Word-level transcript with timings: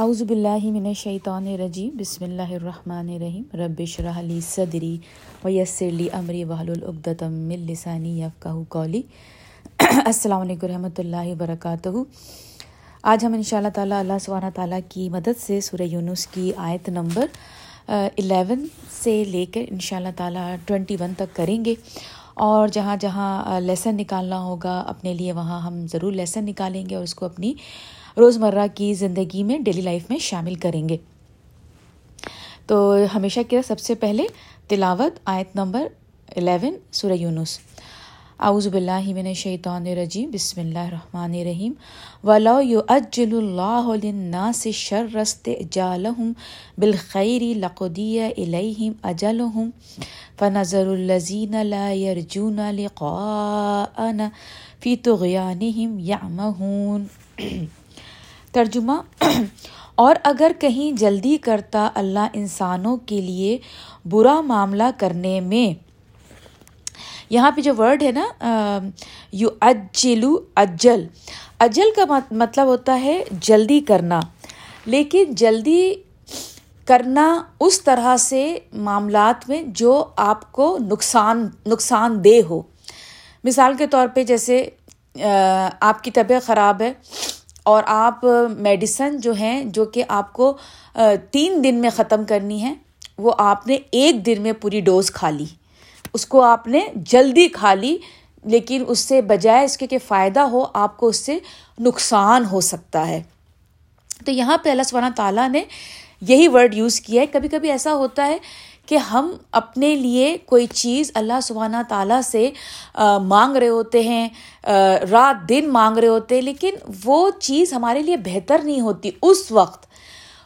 اعوذ 0.00 0.20
باللہ 0.22 0.64
من 0.72 0.86
الشیطان 0.86 1.46
الرجیم، 1.46 1.96
بسم 1.96 2.24
اللہ 2.24 2.52
الرحمن 2.58 3.08
الرحیم، 3.14 3.56
رب 3.58 3.80
شرح 3.86 4.20
لی 4.20 4.38
صدری 4.40 4.96
ویسر 5.42 5.90
لی 5.92 6.06
امری 6.18 6.42
وحل 6.44 6.70
العقدۃ 6.70 7.22
من 7.30 7.66
لسانی 7.70 8.20
یفقہ 8.20 8.48
قولی۔ 8.68 9.02
السلام 9.78 10.40
علیکم 10.40 10.66
رحمۃ 10.66 10.98
اللہ 10.98 11.26
وبرکاتہ۔ 11.26 11.88
آج 13.12 13.24
ہم 13.24 13.32
ان 13.34 13.42
شاء 13.42 13.56
اللہ 13.56 13.74
تعالیٰ 13.74 13.98
اللہ 13.98 14.18
سبحانہ 14.24 14.50
تعالیٰ 14.54 14.78
کی 14.88 15.08
مدد 15.08 15.40
سے 15.40 15.60
سورہ 15.68 15.88
یونس 15.88 16.26
کی 16.34 16.50
آیت 16.68 16.88
نمبر 16.88 17.26
الیون 17.88 18.66
سے 19.02 19.22
لے 19.24 19.44
کر 19.54 19.64
ان 19.68 19.80
شاء 19.88 19.96
اللہ 19.96 20.16
تعالیٰ 20.16 20.54
ٹوینٹی 20.66 20.96
ون 21.00 21.14
تک 21.16 21.36
کریں 21.36 21.64
گے۔ 21.64 21.74
اور 22.44 22.68
جہاں 22.72 22.96
جہاں 23.00 23.60
لیسن 23.60 23.96
نکالنا 23.96 24.42
ہوگا، 24.42 24.78
اپنے 24.88 25.14
لیے 25.14 25.32
وہاں 25.32 25.60
ہم 25.60 25.86
ضرور 25.92 26.12
لیسن 26.12 26.44
نکالیں 26.44 26.84
گے 26.90 26.94
اور 26.94 27.04
اس 27.04 27.14
کو 27.14 27.26
اپنی 27.26 27.52
روزمرہ 28.16 28.66
کی 28.74 28.92
زندگی 28.94 29.42
میں 29.42 29.58
ڈیلی 29.58 29.80
لائف 29.80 30.10
میں 30.10 30.18
شامل 30.18 30.54
کریں 30.54 30.88
گے۔ 30.88 30.96
تو 32.66 32.94
ہمیشہ 33.14 33.40
کی 33.48 33.56
سب 33.66 33.78
سے 33.80 33.94
پہلے 33.94 34.26
تلاوت 34.68 35.18
آیت 35.24 35.56
نمبر 35.56 35.86
الیون 36.36 36.76
سورہ 36.92 37.12
یونس۔ 37.12 37.58
اعوذ 38.40 38.66
باللہ 38.68 39.04
من 39.14 39.26
الشیطان 39.26 39.86
الرجیم، 39.86 40.30
بسم 40.30 40.60
اللہ 40.60 40.78
الرحمن 40.78 41.34
الرحیم۔ 41.40 41.72
ولو 42.24 42.60
یعجل 42.60 43.36
اللہ 43.36 43.90
للناس 44.02 44.66
شر 44.74 45.16
استعجالهم 45.16 46.32
بالخیر 46.78 47.42
لقضی 47.64 48.18
الیہم 48.20 48.92
اجلهم 49.02 49.68
فنظر 50.38 50.88
الذین 50.94 51.54
لا 51.66 51.86
يرجون 51.92 52.58
لقاءنا 52.80 54.28
فی 54.80 54.96
طغیانهم 54.96 55.98
یعمہون 56.08 57.06
ترجمہ 58.52 59.24
اور 59.94 60.16
اگر 60.24 60.52
کہیں 60.58 60.96
جلدی 60.96 61.36
کرتا 61.36 61.88
اللہ 61.94 62.26
انسانوں 62.32 62.96
کے 62.96 63.20
لیے 63.20 63.58
برا 64.04 64.40
معاملہ 64.40 64.82
کرنے 64.96 65.40
میں۔ 65.40 65.82
یہاں 67.30 67.50
پہ 67.50 67.60
جو 67.60 67.74
ورڈ 67.78 68.02
ہے 68.02 68.12
نا 68.12 68.26
یو 69.32 69.48
اجلو 69.60 70.36
اجل۔ 70.54 71.06
اجل 71.58 71.90
کا 71.96 72.18
مطلب 72.30 72.66
ہوتا 72.66 73.00
ہے 73.00 73.24
جلدی 73.30 73.80
کرنا۔ 73.80 74.20
لیکن 74.86 75.24
جلدی 75.28 75.94
کرنا 76.84 77.42
اس 77.60 77.82
طرح 77.82 78.16
سے 78.16 78.58
معاملات 78.72 79.48
میں 79.48 79.62
جو 79.66 80.04
آپ 80.16 80.52
کو 80.52 80.78
نقصان 80.90 81.48
نقصان 81.66 82.24
دہ 82.24 82.46
ہو۔ 82.50 82.62
مثال 83.44 83.74
کے 83.74 83.86
طور 83.86 84.08
پہ 84.14 84.24
جیسے 84.24 84.68
آپ 85.80 86.04
کی 86.04 86.10
طبیعت 86.10 86.42
خراب 86.42 86.82
ہے۔ 86.82 86.92
اور 87.64 87.82
آپ 87.86 88.24
میڈیسن 88.58 89.16
جو 89.16 89.32
ہیں، 89.32 89.64
جو 89.64 89.84
کہ 89.84 90.04
آپ 90.08 90.32
کو 90.32 90.56
تین 91.30 91.62
دن 91.64 91.74
میں 91.74 91.90
ختم 91.96 92.24
کرنی 92.24 92.62
ہے، 92.62 92.74
وہ 93.18 93.32
آپ 93.38 93.66
نے 93.66 93.76
ایک 93.90 94.24
دن 94.26 94.42
میں 94.42 94.52
پوری 94.52 94.80
ڈوز 94.80 95.10
کھا 95.10 95.30
لی۔ 95.30 95.44
اس 96.14 96.26
کو 96.26 96.42
آپ 96.42 96.66
نے 96.66 96.80
جلدی 96.96 97.46
کھا 97.48 97.74
لی، 97.74 97.96
لیکن 98.44 98.84
اس 98.88 98.98
سے 98.98 99.20
بجائے 99.22 99.64
اس 99.64 99.76
کے 99.76 99.86
کہ 99.86 99.98
فائدہ 100.06 100.40
ہو، 100.40 100.64
آپ 100.74 100.96
کو 100.96 101.08
اس 101.08 101.24
سے 101.26 101.38
نقصان 101.78 102.44
ہو 102.44 102.60
سکتا 102.60 103.06
ہے۔ 103.06 103.22
تو 104.24 104.30
یہاں 104.32 104.58
پہ 104.58 104.70
اللہ 104.70 104.82
سبحانہ 104.82 105.14
تعالیٰ 105.16 105.48
نے 105.48 105.62
یہی 106.20 106.48
ورڈ 106.48 106.74
یوز 106.74 107.00
کیا 107.00 107.22
ہے۔ 107.22 107.26
کبھی 107.26 107.48
کبھی 107.48 107.70
ایسا 107.70 107.94
ہوتا 107.94 108.26
ہے 108.26 108.38
کہ 108.88 108.96
ہم 108.96 109.30
اپنے 109.52 109.94
لیے 109.96 110.36
کوئی 110.46 110.66
چیز 110.66 111.10
اللہ 111.14 111.40
سبحانہ 111.42 111.76
تعالیٰ 111.88 112.20
سے 112.22 112.48
مانگ 113.24 113.56
رہے 113.56 113.68
ہوتے 113.68 114.02
ہیں 114.02 114.28
رات 115.10 115.48
دن 115.48 115.68
مانگ 115.72 115.98
رہے 115.98 116.08
ہوتے 116.08 116.34
ہیں، 116.34 116.42
لیکن 116.42 116.74
وہ 117.04 117.28
چیز 117.40 117.72
ہمارے 117.72 118.02
لیے 118.02 118.16
بہتر 118.16 118.60
نہیں 118.64 118.80
ہوتی 118.80 119.10
اس 119.22 119.50
وقت۔ 119.52 119.86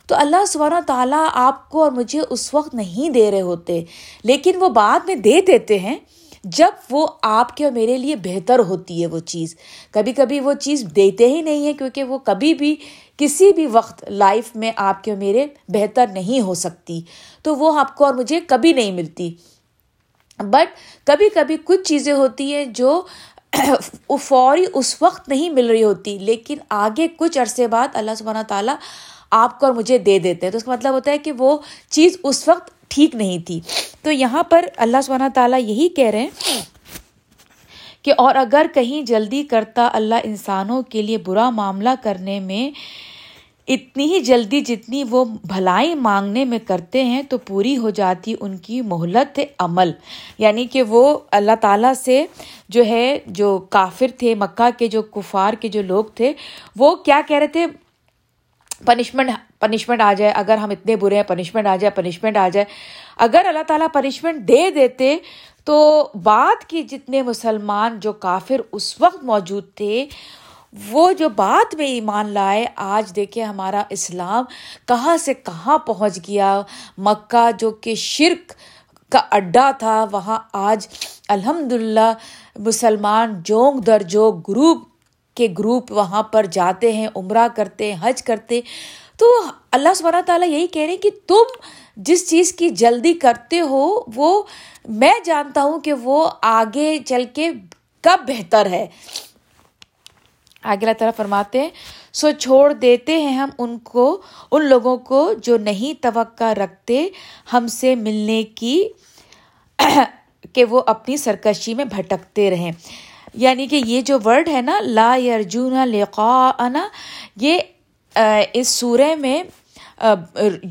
تو 0.08 0.14
اللہ 0.14 0.44
سبحانہ 0.48 0.80
تعالیٰ 0.86 1.26
آپ 1.34 1.68
کو 1.70 1.82
اور 1.82 1.92
مجھے 1.92 2.20
اس 2.30 2.52
وقت 2.54 2.74
نہیں 2.74 3.10
دے 3.10 3.30
رہے 3.30 3.40
ہوتے، 3.40 3.82
لیکن 4.24 4.62
وہ 4.62 4.68
بعد 4.68 5.06
میں 5.06 5.14
دے 5.14 5.40
دیتے 5.46 5.78
ہیں 5.78 5.96
جب 6.56 6.72
وہ 6.90 7.06
آپ 7.22 7.56
کے 7.56 7.64
اور 7.64 7.72
میرے 7.72 7.96
لیے 7.98 8.16
بہتر 8.16 8.58
ہوتی 8.58 9.00
ہے 9.02 9.06
وہ 9.06 9.18
چیز۔ 9.18 9.56
کبھی 9.92 10.12
کبھی 10.12 10.38
وہ 10.40 10.52
چیز 10.60 10.84
دیتے 10.96 11.28
ہی 11.28 11.40
نہیں 11.42 11.64
ہیں، 11.66 11.72
کیونکہ 11.72 12.04
وہ 12.04 12.18
کبھی 12.18 12.52
بھی 12.54 12.74
کسی 13.18 13.50
بھی 13.52 13.66
وقت 13.66 14.04
لائف 14.10 14.54
میں 14.56 14.70
آپ 14.76 15.02
کے 15.04 15.10
اور 15.10 15.18
میرے 15.18 15.46
بہتر 15.68 16.06
نہیں 16.12 16.40
ہو 16.40 16.54
سکتی۔ 16.54 17.00
تو 17.46 17.54
وہ 17.56 17.78
آپ 17.78 17.94
کو 17.96 18.04
اور 18.04 18.14
مجھے 18.14 18.40
کبھی 18.46 18.72
نہیں 18.72 18.92
ملتی۔ 18.92 19.34
بٹ 20.38 20.68
کبھی 21.06 21.28
کبھی 21.28 21.56
کچھ 21.64 21.82
چیزیں 21.82 22.12
ہوتی 22.12 22.54
ہیں 22.54 22.64
جو 22.64 23.02
فوری 24.20 24.64
اس 24.74 24.96
وقت 25.02 25.28
نہیں 25.28 25.50
مل 25.50 25.66
رہی 25.66 25.82
ہوتی، 25.82 26.18
لیکن 26.18 26.58
آگے 26.68 27.06
کچھ 27.16 27.38
عرصے 27.38 27.66
بعد 27.66 27.88
اللہ 27.94 28.14
سبحانہ 28.16 28.42
تعالیٰ 28.48 28.74
آپ 29.30 29.60
کو 29.60 29.66
اور 29.66 29.74
مجھے 29.74 29.98
دے 29.98 30.18
دیتے 30.18 30.46
ہیں۔ 30.46 30.50
تو 30.50 30.56
اس 30.56 30.64
کا 30.64 30.72
مطلب 30.72 30.94
ہوتا 30.94 31.10
ہے 31.10 31.18
کہ 31.18 31.32
وہ 31.32 31.56
چیز 31.90 32.16
اس 32.22 32.48
وقت 32.48 32.70
ٹھیک 32.88 33.14
نہیں 33.14 33.38
تھی۔ 33.46 33.60
تو 34.02 34.10
یہاں 34.10 34.42
پر 34.42 34.64
اللہ 34.76 34.96
سبحانہ 35.04 35.28
تعالیٰ 35.34 35.60
یہی 35.60 35.88
کہہ 35.88 36.10
رہے 36.10 36.20
ہیں 36.20 36.60
کہ 38.02 38.12
اور 38.18 38.34
اگر 38.34 38.66
کہیں 38.74 39.02
جلدی 39.02 39.42
کرتا 39.42 39.88
اللہ 39.92 40.14
انسانوں 40.24 40.82
کے 40.82 41.02
لیے 41.02 41.18
برا 41.18 41.50
معاملہ 41.50 41.94
کرنے 42.02 42.40
میں 42.40 42.70
اتنی 43.68 44.04
ہی 44.04 44.20
جلدی 44.20 44.60
جتنی 44.60 45.04
وہ 45.10 45.24
بھلائی 45.24 45.94
مانگنے 45.94 46.44
میں 46.44 46.58
کرتے 46.66 47.04
ہیں 47.04 47.22
تو 47.22 47.38
پوری 47.38 47.76
ہو 47.76 47.90
جاتی 47.90 48.34
ان 48.40 48.56
کی 48.56 48.80
مہلت 48.80 49.40
عمل۔ 49.58 49.90
یعنی 50.38 50.66
کہ 50.66 50.82
وہ 50.82 51.18
اللہ 51.30 51.52
تعالیٰ 51.60 51.94
سے 51.94 52.26
جو 52.68 52.84
ہے، 52.84 53.18
جو 53.26 53.58
کافر 53.58 54.06
تھے، 54.18 54.34
مکہ 54.34 54.78
کے 54.78 54.86
جو 54.86 55.02
کفار 55.02 55.52
کے 55.52 55.68
جو 55.68 55.82
لوگ 55.82 56.04
تھے، 56.04 56.32
وہ 56.76 56.94
کیا 56.94 57.20
کہہ 57.28 57.36
رہے 57.36 57.46
تھے؟ 57.46 57.66
پنشمنٹ 58.84 59.30
پنشمنٹ 59.60 60.00
آ 60.00 60.12
جائے، 60.12 60.32
اگر 60.32 60.56
ہم 60.56 60.70
اتنے 60.70 60.96
برے 60.96 61.16
ہیں، 61.16 61.22
پنشمنٹ 61.22 61.66
آ 61.66 61.76
جائے، 61.76 61.90
پنشمنٹ 61.90 62.36
آ 62.36 62.48
جائے۔ 62.52 62.66
اگر 63.16 63.42
اللہ 63.48 63.62
تعالیٰ 63.66 63.86
پنشمنٹ 63.92 64.48
دے 64.48 64.70
دیتے 64.70 65.16
تو 65.64 66.08
بعد 66.22 66.64
کے 66.64 66.82
جتنے 66.82 67.22
مسلمان 67.22 68.00
جو 68.00 68.12
کافر 68.12 68.60
اس 68.72 69.00
وقت 69.00 69.24
موجود 69.24 69.64
تھے 69.74 70.06
وہ 70.90 71.12
جو 71.12 71.28
بات 71.28 71.74
میں 71.74 71.86
ایمان 71.86 72.30
لائے، 72.30 72.66
آج 72.76 73.16
دیکھے 73.16 73.42
ہمارا 73.42 73.82
اسلام 73.90 74.44
کہاں 74.88 75.16
سے 75.16 75.34
کہاں 75.34 75.78
پہنچ 75.78 76.18
گیا۔ 76.28 76.62
مکہ 76.98 77.50
جو 77.58 77.70
کہ 77.70 77.94
شرک 77.94 78.52
کا 79.12 79.20
اڈا 79.30 79.70
تھا، 79.78 80.06
وہاں 80.12 80.38
آج 80.52 80.88
الحمد 81.28 81.72
للہ 81.72 82.12
مسلمان 82.58 83.42
جونگ 83.44 83.80
در 83.80 84.02
جوگ 84.02 84.34
گروپ 84.48 84.78
کے 85.34 85.48
گروپ 85.58 85.92
وہاں 85.92 86.22
پر 86.22 86.46
جاتے 86.46 86.92
ہیں، 86.92 87.08
عمرہ 87.16 87.48
کرتے 87.56 87.92
ہیں 87.92 88.08
حج 88.08 88.22
کرتے۔ 88.22 88.60
تو 89.16 89.26
اللہ 89.70 89.94
سبحانہ 89.96 90.20
تعالیٰ 90.26 90.48
یہی 90.48 90.66
کہہ 90.66 90.82
رہے 90.82 90.90
ہیں 90.90 90.96
کہ 90.96 91.10
تم 91.26 91.44
جس 91.96 92.30
چیز 92.30 92.52
کی 92.52 92.70
جلدی 92.70 93.14
کرتے 93.14 93.60
ہو، 93.60 94.00
وہ 94.14 94.42
میں 94.88 95.12
جانتا 95.24 95.62
ہوں 95.62 95.80
کہ 95.80 95.92
وہ 95.92 96.30
آگے 96.42 96.98
چل 97.06 97.24
کے 97.34 97.50
کب 98.00 98.28
بہتر 98.28 98.66
ہے۔ 98.66 98.86
آگے 100.66 100.86
اللہ 100.86 100.98
تعالیٰ 100.98 101.16
فرماتے 101.16 101.60
ہیں، 101.60 101.70
سو 102.12 102.30
چھوڑ 102.30 102.72
دیتے 102.72 103.18
ہیں 103.18 103.36
ہم 103.36 103.48
ان 103.58 103.78
کو، 103.78 104.22
ان 104.52 104.64
لوگوں 104.64 104.96
کو 104.96 105.32
جو 105.42 105.56
نہیں 105.56 106.02
توقع 106.02 106.54
رکھتے 106.54 107.08
ہم 107.52 107.66
سے 107.66 107.94
ملنے 107.94 108.42
کی، 108.42 108.88
کہ 110.52 110.64
وہ 110.64 110.82
اپنی 110.86 111.16
سرکشی 111.16 111.74
میں 111.74 111.84
بھٹکتے 111.84 112.50
رہیں۔ 112.50 112.72
یعنی 113.34 113.66
کہ 113.66 113.80
یہ 113.86 114.00
جو 114.00 114.18
ورڈ 114.24 114.48
ہے 114.48 114.60
نا، 114.60 114.80
لا 114.80 115.16
یارجون 115.18 115.88
لقا 115.88 116.50
یہ 117.36 117.58
اس 118.52 118.68
سورہ 118.68 119.14
میں 119.14 119.42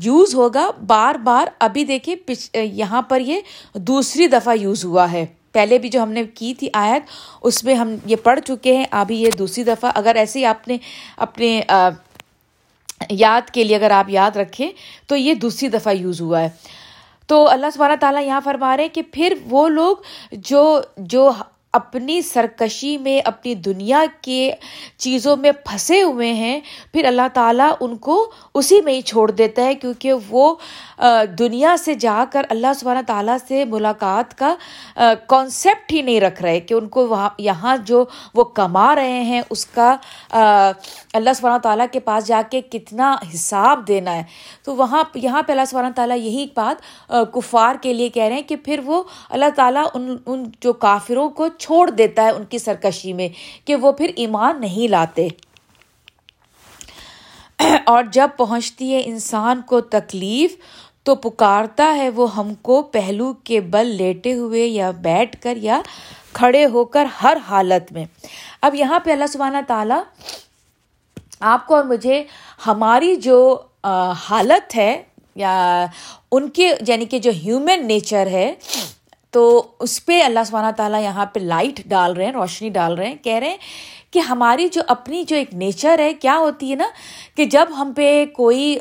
یوز 0.02 0.34
ہوگا۔ 0.34 0.70
بار 0.86 1.14
بار، 1.14 1.46
ابھی 1.58 1.84
دیکھیے 1.84 2.16
یہاں 2.64 3.02
پر 3.02 3.20
یہ 3.20 3.40
دوسری 3.74 4.26
دفعہ 4.26 4.56
یوز 4.56 4.84
ہوا 4.84 5.12
ہے۔ 5.12 5.26
پہلے 5.56 5.78
بھی 5.78 5.88
جو 5.88 6.02
ہم 6.02 6.12
نے 6.12 6.24
کی 6.34 6.54
تھی 6.54 6.68
آیت، 6.74 7.10
اس 7.42 7.64
میں 7.64 7.74
ہم 7.74 7.94
یہ 8.06 8.16
پڑھ 8.22 8.40
چکے 8.40 8.76
ہیں 8.76 8.86
ابھی 8.90 9.20
یہ 9.22 9.30
دوسری 9.38 9.64
دفعہ۔ 9.64 9.90
اگر 9.94 10.16
ایسے 10.16 10.38
ہی 10.38 10.44
آپ 10.44 10.68
نے 10.68 10.76
اپنے 11.26 11.60
یاد 13.10 13.50
کے 13.50 13.64
لیے 13.64 13.76
اگر 13.76 13.90
آپ 13.90 14.10
یاد 14.10 14.36
رکھیں، 14.36 14.70
تو 15.06 15.16
یہ 15.16 15.34
دوسری 15.34 15.68
دفعہ 15.68 15.92
یوز 15.94 16.20
ہوا 16.20 16.40
ہے۔ 16.40 16.48
تو 17.28 17.48
اللہ 17.50 17.66
سبحانہ 17.74 17.94
تعالیٰ 18.00 18.22
یہاں 18.24 18.40
فرما 18.44 18.76
رہے 18.76 18.84
ہیں 18.84 18.94
کہ 18.94 19.02
پھر 19.12 19.34
وہ 19.50 19.68
لوگ 19.68 19.96
جو 20.32 20.80
جو 20.96 21.30
اپنی 21.76 22.20
سرکشی 22.22 22.96
میں، 22.98 23.18
اپنی 23.24 23.54
دنیا 23.66 24.04
کے 24.22 24.50
چیزوں 24.98 25.36
میں 25.36 25.52
پھنسے 25.64 26.00
ہوئے 26.02 26.32
ہیں، 26.34 26.58
پھر 26.92 27.04
اللہ 27.04 27.28
تعالیٰ 27.34 27.70
ان 27.80 27.96
کو 27.98 28.18
اسی 28.54 28.80
میں 28.80 28.92
ہی 28.92 29.00
چھوڑ 29.02 29.30
دیتا 29.30 29.64
ہے 29.64 29.74
کیونکہ 29.74 30.12
وہ 30.30 30.54
دنیا 31.38 31.74
سے 31.78 31.94
جا 32.00 32.24
کر 32.32 32.46
اللہ 32.50 32.72
سبحانہ 32.78 33.00
تعالیٰ 33.06 33.36
سے 33.48 33.64
ملاقات 33.64 34.36
کا 34.38 34.54
کانسیپٹ 35.28 35.92
ہی 35.92 36.02
نہیں 36.02 36.20
رکھ 36.20 36.42
رہے 36.42 36.60
کہ 36.60 36.74
ان 36.74 36.88
کو 36.88 37.06
وہاں، 37.08 37.28
یہاں 37.38 37.76
جو 37.86 38.04
وہ 38.34 38.44
کما 38.58 38.94
رہے 38.94 39.22
ہیں، 39.22 39.42
اس 39.50 39.66
کا 39.66 39.94
اللہ 40.32 41.30
سبحانہ 41.36 41.58
تعالیٰ 41.62 41.86
کے 41.92 42.00
پاس 42.00 42.26
جا 42.26 42.42
کے 42.50 42.60
کتنا 42.70 43.14
حساب 43.34 43.86
دینا 43.88 44.14
ہے۔ 44.16 44.22
تو 44.64 44.76
وہاں، 44.76 45.02
یہاں 45.14 45.42
پہ 45.42 45.52
اللہ 45.52 45.64
سبحانہ 45.70 45.92
تعالیٰ 45.96 46.16
یہی 46.18 46.46
بات 46.54 47.12
کفار 47.32 47.76
کے 47.82 47.92
لیے 47.92 48.08
کہہ 48.08 48.22
رہے 48.22 48.34
ہیں 48.34 48.42
کہ 48.48 48.56
پھر 48.64 48.80
وہ 48.84 49.02
اللہ 49.30 49.50
تعالیٰ 49.56 49.84
ان 49.94 50.16
ان 50.26 50.44
جو 50.60 50.72
کافروں 50.84 51.28
کو 51.30 51.48
چھوڑ 51.66 51.90
دیتا 51.90 52.24
ہے 52.24 52.30
ان 52.30 52.44
کی 52.44 52.58
سرکشی 52.58 53.12
میں 53.12 53.28
کہ 53.66 53.76
وہ 53.76 53.92
پھر 53.92 54.10
ایمان 54.16 54.60
نہیں 54.60 54.88
لاتے۔ 54.88 55.28
اور 57.84 58.04
جب 58.12 58.28
پہنچتی 58.36 58.94
ہے 58.94 59.02
انسان 59.04 59.62
کو 59.62 59.80
تکلیف 59.80 60.56
تو 61.02 61.14
پکارتا 61.14 61.94
ہے 61.96 62.08
وہ 62.08 62.36
ہم 62.36 62.54
کو 62.54 62.82
پہلو 62.82 63.32
کے 63.32 63.60
بل 63.60 63.86
لیٹے 63.86 64.34
ہوئے 64.34 64.66
یا 64.66 64.90
بیٹھ 64.90 65.42
کر 65.42 65.56
یا 65.56 65.80
کھڑے 66.32 66.64
ہو 66.64 66.84
کر 66.84 67.06
ہر 67.22 67.36
حالت 67.48 67.92
میں۔ 67.92 68.04
اب 68.62 68.74
یہاں 68.74 69.00
پہ 69.00 69.12
اللہ 69.12 69.26
سبحانہ 69.26 69.58
تعالیٰ 69.66 70.02
آپ 71.40 71.66
کو 71.66 71.74
اور 71.74 71.84
مجھے 71.84 72.24
ہماری 72.66 73.16
جو 73.16 73.60
حالت 74.18 74.76
ہے 74.76 75.02
یا 75.34 75.86
ان 76.32 76.48
کے 76.48 76.74
یعنی 76.88 77.04
کہ 77.04 77.18
جو 77.18 77.30
ہیومن 77.30 77.86
نیچر 77.86 78.26
ہے 78.26 78.54
تو 79.36 79.42
اس 79.80 80.04
پہ 80.06 80.20
اللہ 80.22 80.44
سبحانہ 80.46 80.70
تعالیٰ 80.76 81.00
یہاں 81.02 81.26
پہ 81.26 81.40
لائٹ 81.40 81.80
ڈال 81.88 82.12
رہے 82.16 82.24
ہیں، 82.24 82.32
روشنی 82.32 82.68
ڈال 82.70 82.94
رہے 82.94 83.06
ہیں، 83.06 83.16
کہہ 83.22 83.34
رہے 83.34 83.48
ہیں 83.48 83.56
کہ 84.12 84.18
ہماری 84.18 84.68
جو 84.72 84.82
اپنی 84.88 85.22
جو 85.24 85.36
ایک 85.36 85.52
نیچر 85.54 85.98
ہے، 85.98 86.12
کیا 86.14 86.36
ہوتی 86.38 86.70
ہے 86.70 86.76
نا 86.76 86.88
کہ 87.36 87.44
جب 87.44 87.66
ہم 87.78 87.92
پہ 87.96 88.24
کوئی 88.36 88.76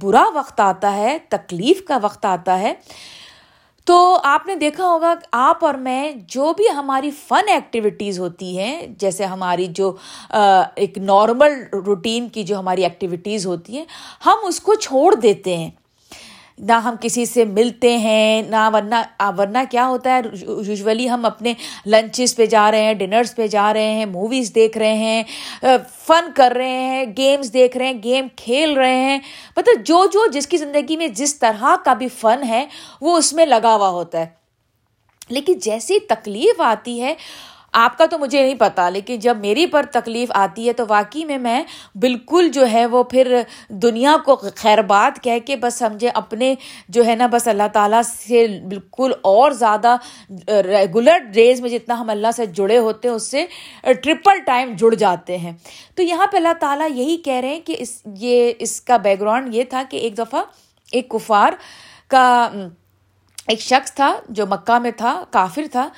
برا 0.00 0.24
وقت 0.34 0.60
آتا 0.60 0.94
ہے، 0.96 1.16
تکلیف 1.28 1.84
کا 1.88 1.98
وقت 2.02 2.24
آتا 2.24 2.58
ہے، 2.60 2.72
تو 3.86 3.96
آپ 4.24 4.46
نے 4.46 4.54
دیکھا 4.56 4.84
ہوگا 4.84 5.14
آپ 5.32 5.64
اور 5.64 5.74
میں 5.84 6.12
جو 6.28 6.52
بھی 6.56 6.68
ہماری 6.76 7.10
فن 7.18 7.48
ایکٹیویٹیز 7.48 8.18
ہوتی 8.20 8.56
ہیں، 8.58 8.86
جیسے 8.98 9.24
ہماری 9.24 9.66
جو 9.74 9.92
ایک 10.76 10.98
نارمل 10.98 11.62
روٹین 11.86 12.28
کی 12.28 12.42
جو 12.42 12.58
ہماری 12.58 12.84
ایکٹیویٹیز 12.84 13.46
ہوتی 13.46 13.76
ہیں، 13.76 13.84
ہم 14.26 14.46
اس 14.48 14.60
کو 14.60 14.74
چھوڑ 14.80 15.14
دیتے 15.14 15.56
ہیں۔ 15.56 15.70
نہ 16.60 16.72
ہم 16.72 16.94
کسی 17.00 17.24
سے 17.26 17.44
ملتے 17.44 17.96
ہیں، 17.98 18.42
نہ 18.42 18.70
ورنہ 18.72 18.94
ورنہ 19.38 19.58
کیا 19.70 19.86
ہوتا 19.88 20.16
ہے 20.16 20.20
یوزولی 20.40 21.10
ہم 21.10 21.24
اپنے 21.24 21.54
لنچز 21.86 22.36
پہ 22.36 22.46
جا 22.46 22.70
رہے 22.70 22.82
ہیں 22.82 22.94
ڈنرس 22.94 23.36
پہ 23.36 23.46
جا 23.46 23.72
رہے 23.72 23.92
ہیں 23.92 24.06
موویز 24.06 24.54
دیکھ 24.54 24.78
رہے 24.78 24.94
ہیں 24.94 25.22
فن 26.06 26.30
کر 26.36 26.52
رہے 26.56 26.80
ہیں 26.80 27.04
گیمز 27.16 27.52
دیکھ 27.52 27.76
رہے 27.76 27.86
ہیں 27.86 28.02
گیم 28.04 28.26
کھیل 28.36 28.72
رہے 28.72 28.94
ہیں۔ 28.94 29.18
مطلب 29.56 29.86
جو 29.86 30.04
جو 30.12 30.26
جس 30.32 30.46
کی 30.46 30.56
زندگی 30.56 30.96
میں 30.96 31.08
جس 31.08 31.38
طرح 31.38 31.76
کا 31.84 31.94
بھی 31.94 32.08
فن 32.08 32.42
ہے، 32.48 32.66
وہ 33.00 33.16
اس 33.16 33.32
میں 33.32 33.46
لگا 33.46 33.74
ہوا 33.74 33.88
ہوتا 33.88 34.20
ہے۔ 34.20 34.26
لیکن 35.28 35.58
جیسی 35.58 35.98
تکلیف 36.00 36.60
آتی 36.60 37.02
ہے 37.02 37.14
آپ 37.72 37.98
کا 37.98 38.06
تو 38.06 38.18
مجھے 38.18 38.42
نہیں 38.42 38.54
پتا، 38.54 38.88
لیکن 38.90 39.18
جب 39.18 39.36
میری 39.36 39.66
پر 39.66 39.86
تکلیف 39.92 40.30
آتی 40.34 40.68
ہے 40.68 40.72
تو 40.72 40.84
واقعی 40.88 41.24
میں 41.24 41.38
میں 41.38 41.62
بالکل 41.94 42.48
جو 42.48 42.70
ہے 42.72 42.86
وہ 42.86 43.02
پھر 43.02 43.42
دنیا 43.68 44.16
کو 44.24 44.36
خیر 44.56 44.82
بات 44.82 45.22
کہہ 45.22 45.38
کے 45.46 45.56
بس 45.56 45.74
سمجھے 45.74 46.08
اپنے 46.08 46.54
جو 46.88 47.06
ہے 47.06 47.14
نا 47.14 47.26
بس 47.26 47.48
اللہ 47.48 47.68
تعالیٰ 47.72 48.02
سے 48.02 48.46
بالکل 48.68 49.12
اور 49.22 49.50
زیادہ 49.50 49.96
ریگولر 50.48 51.18
ڈیز 51.18 51.60
میں 51.60 51.70
جتنا 51.70 52.00
ہم 52.00 52.10
اللہ 52.10 52.30
سے 52.36 52.46
جڑے 52.46 52.78
ہوتے 52.78 53.08
ہیں، 53.08 53.14
اس 53.14 53.30
سے 53.30 53.46
ٹرپل 53.82 54.40
ٹائم 54.46 54.74
جڑ 54.78 54.94
جاتے 54.94 55.38
ہیں۔ 55.38 55.52
تو 55.94 56.02
یہاں 56.02 56.26
پہ 56.26 56.36
اللہ 56.36 56.52
تعالیٰ 56.60 56.88
یہی 56.90 57.16
کہہ 57.16 57.40
رہے 57.40 57.48
ہیں 57.48 57.60
کہ 57.60 57.76
اس، 57.78 58.02
یہ، 58.04 58.52
اس 58.58 58.80
کا 58.80 58.96
بیک 58.96 59.20
گراؤنڈ 59.20 59.54
یہ 59.54 59.64
تھا 59.64 59.82
کہ 59.90 59.96
ایک 59.96 60.18
دفعہ 60.18 60.42
ایک 60.92 61.08
کفار 61.08 61.52
کا، 62.08 62.50
ایک 63.46 63.60
شخص 63.60 63.92
تھا 63.92 64.14
جو 64.28 64.46
مکہ 64.46 64.78
میں 64.78 64.90
تھا، 64.90 65.24
کافر 65.30 65.62
تھا۔ 65.72 65.88